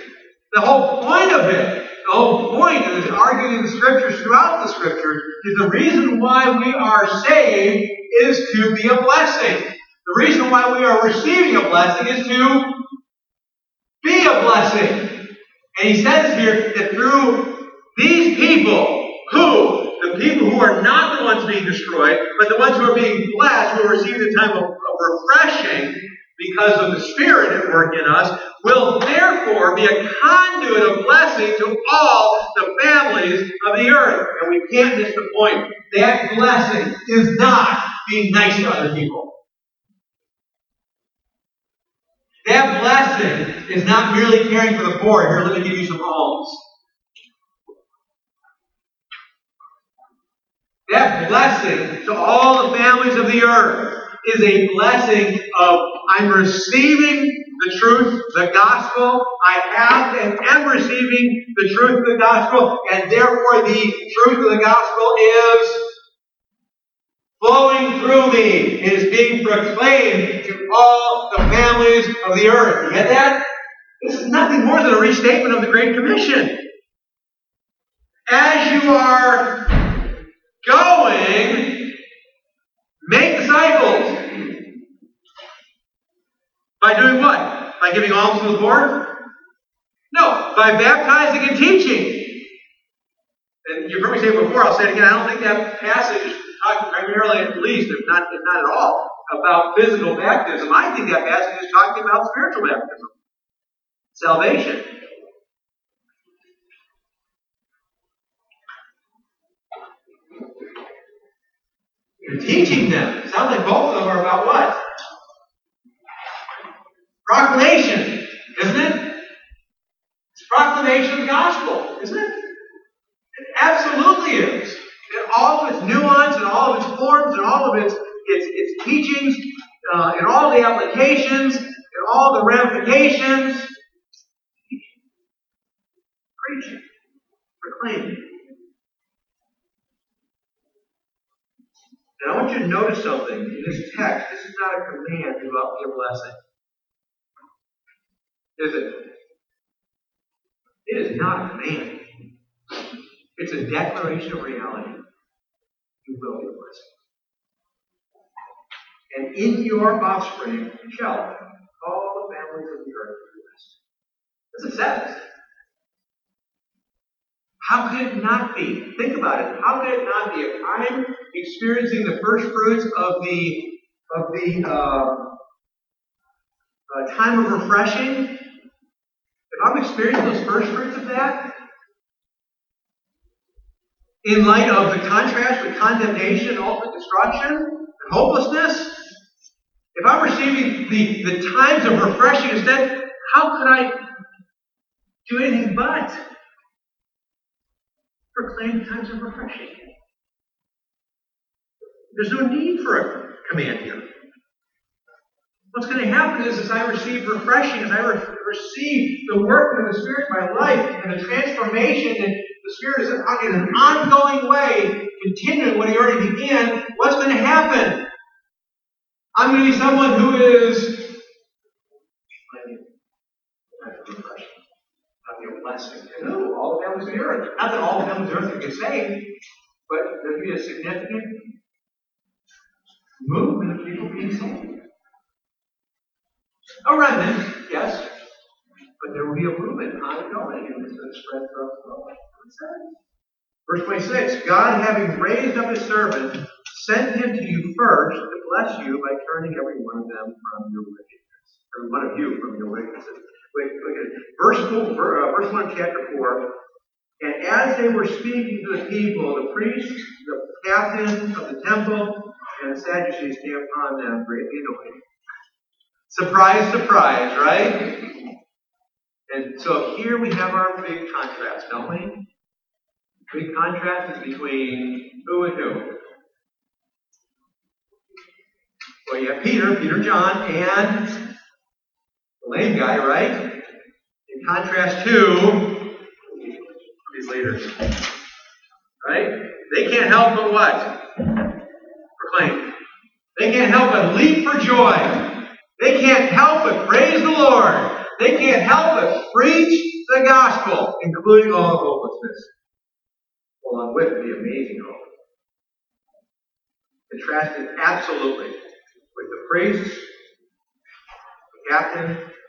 [0.54, 4.74] The whole point of it, the whole point, is argued in the scriptures throughout the
[4.74, 7.92] scriptures, is the reason why we are saved
[8.22, 9.64] is to be a blessing.
[9.68, 12.74] The reason why we are receiving a blessing is to
[14.04, 15.28] be a blessing.
[15.80, 21.26] And he says here that through these people, who, the people who are not the
[21.26, 24.64] ones being destroyed, but the ones who are being blessed, who receive the time of,
[24.64, 26.10] of refreshing
[26.40, 31.54] because of the Spirit at work in us, will therefore be a conduit of blessing
[31.58, 34.28] to all the families of the earth.
[34.42, 35.74] And we can't miss the point.
[35.96, 39.34] That blessing is not being nice to other people.
[42.46, 45.28] That blessing is not merely caring for the poor.
[45.28, 46.50] Here, let me give you some alms.
[50.90, 55.80] That blessing to all the families of the earth is a blessing of
[56.18, 59.26] I'm receiving the truth, the gospel.
[59.46, 64.62] I have and am receiving the truth the gospel, and therefore the truth of the
[64.64, 65.90] gospel is
[67.42, 68.82] flowing through me.
[68.82, 72.86] It is being proclaimed to all the families of the earth.
[72.86, 73.46] You get that?
[74.02, 76.58] This is nothing more than a restatement of the Great Commission.
[78.32, 79.68] As you are
[80.66, 81.94] going,
[83.08, 84.20] make disciples.
[87.00, 87.80] By doing what?
[87.80, 89.08] By giving alms to the poor?
[90.12, 92.26] No, by baptizing and teaching.
[93.68, 95.06] And you've heard me say it before, I'll say it again.
[95.06, 98.66] I don't think that passage is talking primarily, at least, if not, if not at
[98.76, 100.70] all, about physical baptism.
[100.74, 103.10] I think that passage is talking about spiritual baptism.
[104.14, 104.84] Salvation.
[112.20, 113.30] You're teaching them.
[113.30, 114.79] Sounds like both of them are about what?
[117.30, 118.28] Proclamation,
[118.60, 118.96] isn't it?
[120.34, 122.28] It's proclamation of the gospel, isn't it?
[122.28, 124.74] It absolutely is.
[124.74, 128.46] In all of its nuance, and all of its forms, and all of its its,
[128.50, 129.38] its teachings,
[129.94, 133.68] uh, in all the applications, and all the ramifications.
[136.48, 136.82] Preaching,
[137.62, 138.18] proclaiming.
[142.22, 144.32] And I want you to notice something in this text.
[144.32, 146.36] This is not a command to go out and be a blessing.
[148.60, 148.94] Is it?
[150.88, 152.00] It is not a command.
[153.38, 154.92] It's a declaration of reality.
[156.08, 156.94] You will be a blessing.
[159.18, 161.38] And in your offspring shall
[161.88, 163.42] all the families of the earth be
[164.68, 164.78] blessed.
[164.78, 165.24] That's what it.
[167.70, 168.96] How could it not be?
[168.98, 169.62] Think about it.
[169.64, 170.42] How could it not be?
[170.42, 171.06] If I'm
[171.36, 173.80] experiencing the first fruits of the
[174.16, 175.06] of the uh,
[176.96, 178.39] uh, time of refreshing,
[179.64, 181.54] I'm experiencing those first fruits of that,
[184.24, 188.96] in light of the contrast with condemnation, ultimate destruction, and hopelessness,
[189.96, 193.04] if I'm receiving the, the times of refreshing instead,
[193.34, 193.92] how could I
[195.30, 196.10] do anything but
[198.36, 199.76] proclaim the times of refreshing?
[202.16, 204.04] There's no need for a command here.
[205.80, 209.80] What's going to happen is, as I receive refreshing, as I re- receive the work
[209.80, 213.10] of the Spirit in my life, and the transformation, and the Spirit is
[213.48, 218.06] in an ongoing way, continuing what He already began, what's going to happen?
[219.38, 221.16] I'm going to be someone who is
[225.64, 226.10] blessing.
[226.22, 227.48] No, oh, all the families of the earth.
[227.58, 229.24] Not that all the families of the earth get saved,
[229.88, 231.24] but there'll be a significant
[233.22, 234.69] movement of people being saved.
[236.88, 238.08] A remnant, yes,
[239.04, 242.12] but there will be a movement ongoing, and it's going to spread throughout the world.
[243.70, 246.48] Verse 26 God, having raised up his servant,
[246.88, 250.72] sent him to you first to bless you by turning every one of them from
[250.72, 251.46] your wickedness.
[251.78, 253.06] Every one of you from your wickedness.
[253.56, 254.14] Wait, look at it.
[254.42, 256.50] Verse, four, uh, verse 1 chapter 4.
[257.22, 262.34] And as they were speaking to the people, the priests, the captain of the temple,
[262.64, 265.02] and the Sadducees came upon them greatly annoyed.
[266.12, 268.04] Surprise, surprise, right?
[269.32, 272.28] And so here we have our big contrast, don't we?
[273.32, 275.82] Big contrast is between who and who?
[279.12, 283.54] Well, you have Peter, Peter John, and the lame guy, right?
[284.30, 285.96] In contrast to
[287.14, 287.72] these leaders.
[289.08, 289.44] Right?
[289.76, 291.16] They can't help but what?
[291.16, 292.74] Proclaim.
[293.38, 295.19] They can't help but leap for joy.
[295.82, 298.06] They can't help but praise the Lord.
[298.20, 302.46] They can't help but preach the gospel, including all the hopelessness,
[303.72, 304.98] along with the amazing hope.
[307.12, 309.96] Contrasted absolutely with the priests,
[311.54, 312.44] the captain, the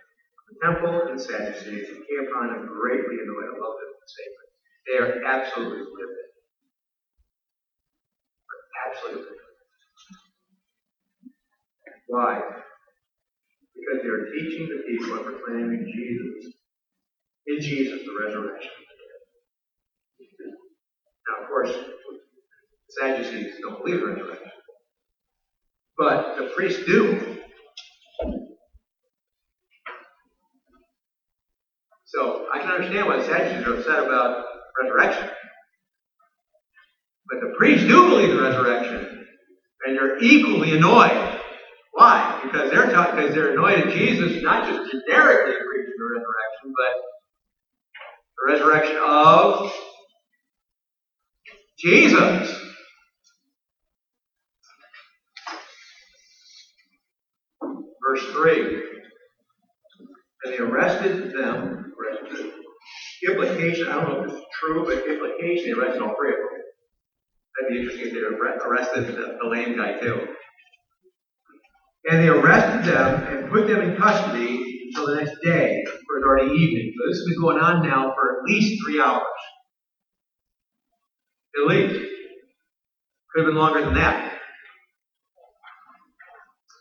[0.67, 3.47] temple, and Sadducees who came upon them greatly annoyed.
[3.55, 4.51] I love this statement.
[4.87, 6.27] They are absolutely livid.
[8.91, 9.37] Absolutely.
[12.09, 12.43] Why?
[13.81, 16.53] because they are teaching the people and proclaiming Jesus,
[17.47, 18.71] in Jesus, the resurrection.
[21.29, 22.21] Now, of course, the
[23.01, 24.51] Sadducees don't believe resurrection,
[25.97, 27.37] but the priests do.
[32.07, 34.45] So I can understand why the Sadducees are upset about
[34.83, 35.31] resurrection.
[37.31, 39.27] But the priests do believe in resurrection,
[39.87, 41.40] and they're equally annoyed
[42.01, 42.41] why?
[42.43, 46.93] Because they're taught, because they're annoyed at Jesus, not just generically preaching the resurrection, but
[48.39, 49.71] the resurrection of
[51.79, 52.59] Jesus.
[58.09, 58.83] Verse 3.
[60.45, 61.93] And they arrested them.
[63.29, 66.61] Implication, I don't know if it's true, but implication, they arrested all three of them.
[67.61, 70.29] That'd be interesting if they arrested the, the lame guy too.
[72.09, 76.27] And they arrested them and put them in custody until the next day, for it's
[76.27, 76.93] already evening.
[76.97, 79.23] So this has been going on now for at least three hours.
[81.57, 81.95] At least.
[83.33, 84.33] Could have been longer than that.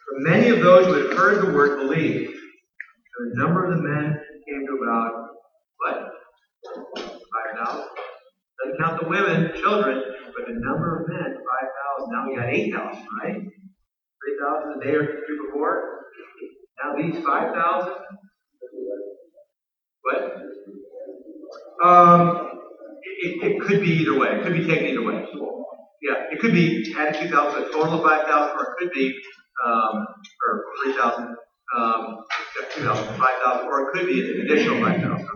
[0.07, 2.31] But many of those who had heard the word believed.
[2.31, 4.17] And the number of the men
[4.47, 5.11] came to about,
[5.77, 5.97] what?
[6.95, 7.83] 5,000.
[8.63, 10.01] Doesn't count the women, children,
[10.35, 12.11] but the number of men, 5,000.
[12.11, 13.35] Now we got 8,000, right?
[14.37, 16.05] 3,000 a day or two before.
[16.83, 17.93] Now these 5,000.
[20.01, 20.35] What?
[21.83, 22.49] Um,
[23.01, 24.29] it, it, could be either way.
[24.29, 25.25] It could be taken either way.
[26.01, 29.13] Yeah, it could be added 2,000, a total of 5,000, or it could be,
[29.65, 30.05] um,
[30.47, 31.35] or 3,000,
[31.77, 32.17] um,
[32.75, 35.27] 2,000, 5,000, or it could be an additional 5,000.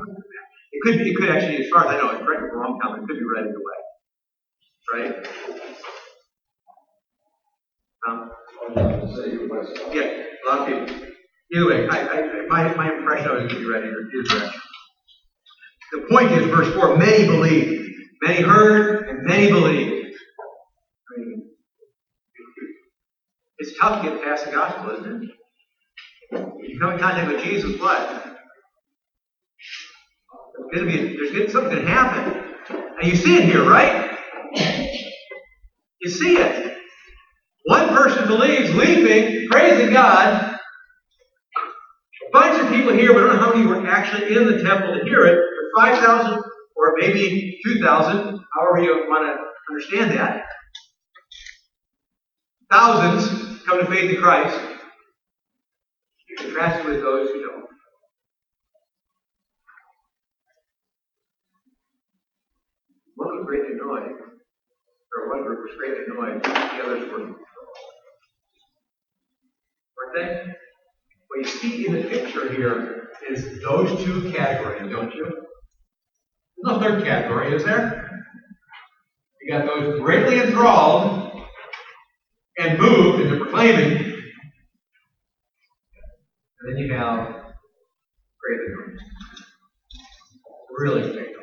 [0.71, 2.95] It could it could actually, as far as I know, it's correct I'm wrong, Tom,
[2.95, 3.79] it could be read either way.
[4.93, 5.27] Right?
[8.07, 8.31] Um,
[9.91, 10.95] yeah, a lot of people.
[11.53, 14.61] Either way, I, I, my, my impression of it could be read either, either direction.
[15.93, 17.89] The point is, verse 4, many believed.
[18.23, 19.91] Many heard, and many believed.
[19.91, 21.41] I mean,
[23.59, 25.29] it's tough to get past the gospel, isn't it?
[26.69, 28.07] You come in contact with Jesus, what?
[30.71, 32.43] There's gonna be, there's gonna, something gonna happen.
[32.99, 34.17] And you see it here, right?
[36.01, 36.73] You see it.
[37.65, 40.57] One person believes, leaping, praising God.
[42.27, 44.61] A bunch of people here, but I don't know how many were actually in the
[44.63, 45.39] temple to hear it.
[45.75, 46.39] But 5,000
[46.75, 50.43] or maybe 2,000, however you want to understand that.
[52.69, 54.59] Thousands come to faith in Christ.
[56.39, 57.65] Contrast it with those who don't.
[63.15, 64.11] One was greatly annoyed,
[65.15, 67.35] or one group was greatly annoyed, the others were.
[70.15, 70.45] They?
[71.27, 75.25] What you see in the picture here is those two categories, don't you?
[75.25, 78.23] There's no third category, is there?
[79.41, 81.43] You got those greatly enthralled
[82.57, 83.97] and moved into proclaiming,
[86.59, 87.27] and then you have
[88.39, 89.01] greatly moved.
[90.77, 91.33] Really great.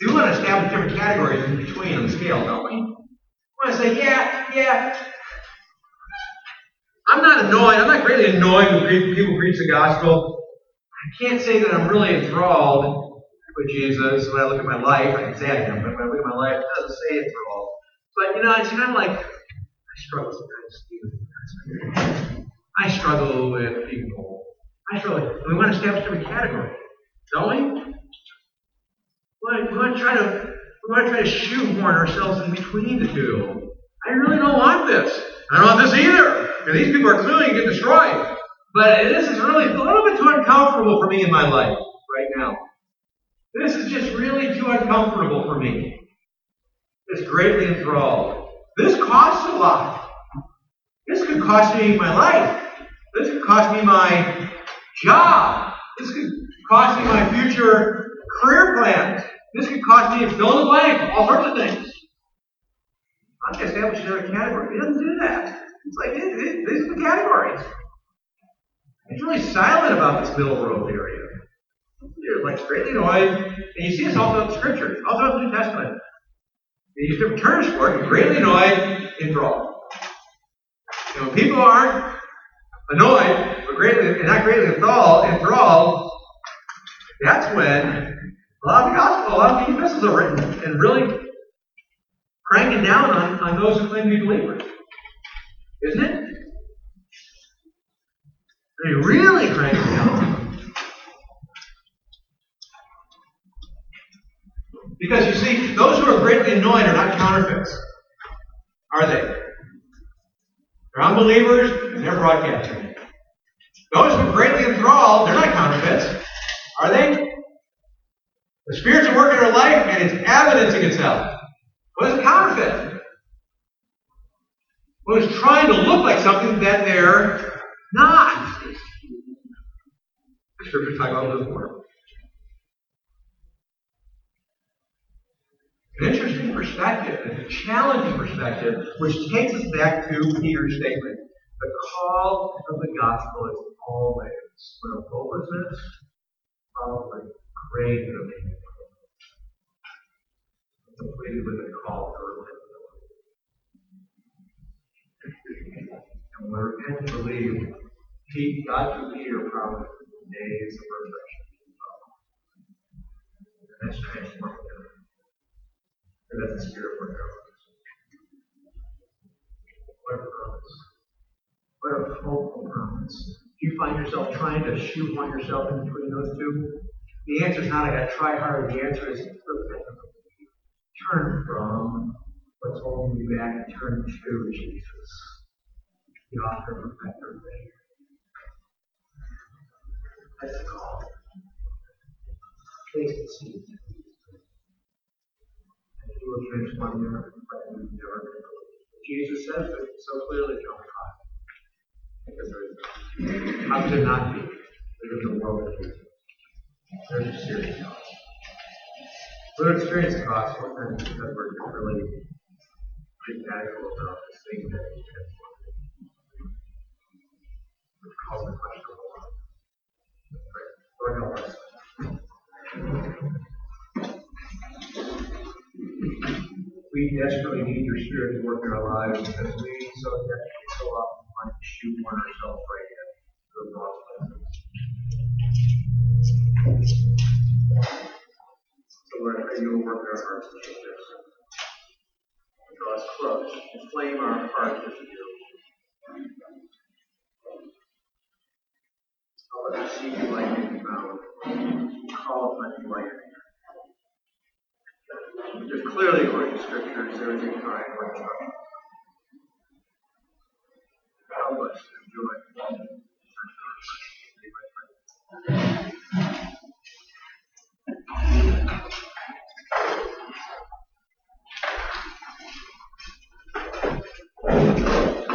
[0.00, 2.80] See, we want to establish different categories in between on the scale, don't we?
[2.80, 2.86] We
[3.62, 4.96] want to say, yeah, yeah.
[7.10, 7.74] I'm not annoyed.
[7.74, 10.40] I'm not greatly annoyed when people preach the gospel.
[10.94, 13.20] I can't say that I'm really enthralled
[13.56, 15.16] with Jesus when I look at my life.
[15.16, 17.18] I can say I am, but when I look at my life, it doesn't say
[17.18, 17.68] enthralled.
[18.16, 20.84] But you know, it's kind of like I struggle sometimes.
[22.78, 24.44] I struggle with people.
[24.92, 25.40] I struggle.
[25.48, 26.70] We want to establish different category,
[27.32, 27.56] don't we?
[29.42, 30.54] We want to try to
[30.88, 33.72] we want to try to shoehorn ourselves in between the two.
[34.06, 35.20] I really don't want this.
[35.50, 36.39] I don't want this either.
[36.70, 38.36] Because these people are clearly getting destroyed.
[38.74, 42.28] But this is really a little bit too uncomfortable for me in my life right
[42.36, 42.56] now.
[43.54, 45.98] This is just really too uncomfortable for me.
[47.08, 48.50] It's greatly enthralled.
[48.76, 50.10] This costs a lot.
[51.08, 52.64] This could cost me my life.
[53.14, 54.52] This could cost me my
[55.02, 55.74] job.
[55.98, 56.30] This could
[56.68, 58.06] cost me my future
[58.40, 59.24] career plans.
[59.54, 61.92] This could cost me a fill in the blank, all sorts of things.
[63.48, 64.74] I'm going to another category.
[64.74, 65.69] He doesn't do that.
[65.84, 67.60] It's like, these are the categories.
[69.08, 71.26] It's really silent about this middle road area.
[72.16, 73.28] You're like greatly annoyed.
[73.28, 75.98] And you see this all throughout the scriptures, all throughout the New Testament.
[76.96, 78.08] They use different terms for it.
[78.08, 79.74] Greatly annoyed, enthralled.
[81.16, 82.16] And when people aren't
[82.90, 86.10] annoyed, but greatly and not greatly enthralled, enthralled,
[87.22, 87.86] that's when
[88.64, 91.28] a lot of the gospel, a lot of the epistles are written and really
[92.46, 94.62] cranking down on, on those who claim to be believers.
[95.82, 96.24] Isn't it?
[98.84, 100.70] They really down.
[104.98, 107.74] Because you see, those who are greatly annoyed are not counterfeits.
[108.92, 109.20] Are they?
[110.94, 112.94] They're unbelievers and they're broadcasting.
[113.92, 116.06] Those who are greatly enthralled, they're not counterfeits.
[116.80, 117.30] Are they?
[118.66, 121.40] The Spirit's at work in our life and it's evidencing itself.
[121.96, 122.89] What is a counterfeit?
[125.12, 127.60] It's trying to look like something that they're
[127.92, 128.62] not.
[130.60, 131.80] The scriptures talk about this more.
[135.98, 141.18] An interesting perspective, a challenging perspective, which takes us back to Peter's statement.
[141.60, 144.30] The call of the gospel is always
[144.82, 145.80] when hopelessness
[146.76, 147.18] by
[147.72, 148.54] great relief.
[150.98, 152.49] Completed with a call for
[156.40, 157.74] And repent and believe,
[158.32, 159.90] Pete, God through Peter promised
[160.30, 161.44] days of resurrection.
[163.68, 164.84] And that's transformative.
[166.30, 167.20] And that's the spirit of our
[170.02, 170.72] What a promise.
[171.80, 173.16] What a hopeful promise.
[173.60, 176.80] Do you find yourself trying to shoehorn yourself in between those two?
[177.26, 178.68] The answer is not I gotta try harder.
[178.72, 179.20] The answer is
[181.10, 182.14] turn from
[182.60, 185.39] what's holding you back and turn to Jesus,
[186.32, 187.74] the author of perfecter of faith.
[190.40, 191.02] That's the call.
[192.94, 193.54] And see.
[196.00, 196.42] And he will
[196.78, 198.46] like you've never been.
[199.06, 200.86] Jesus says it so clearly, John 5.
[202.26, 204.40] Because there is how could not be?
[204.40, 205.98] There's the world of Jesus.
[207.10, 208.06] There's a serious cost.
[209.58, 212.06] We don't experience the cost because we're really
[213.26, 214.86] pretty casual about this thing that.
[214.90, 216.46] Which calls the question of love.
[216.46, 217.86] Lord help us.
[218.02, 218.08] We
[227.20, 231.26] desperately need your spirit to work in our lives because we so desperately so often
[231.28, 233.06] want to shoehorn ourselves right in
[233.52, 234.40] to the wrong places.
[239.04, 241.04] So Lord, I you work in our hearts and change us.
[242.78, 243.52] Draw us close.
[243.82, 246.59] Inflame our hearts with you.
[249.50, 250.80] So when I see you in the
[252.14, 253.10] call upon my like
[255.68, 258.50] There's clearly, according to scriptures, there is a time when church.
[261.36, 261.80] Help us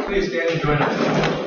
[0.06, 1.45] Please stand and join us.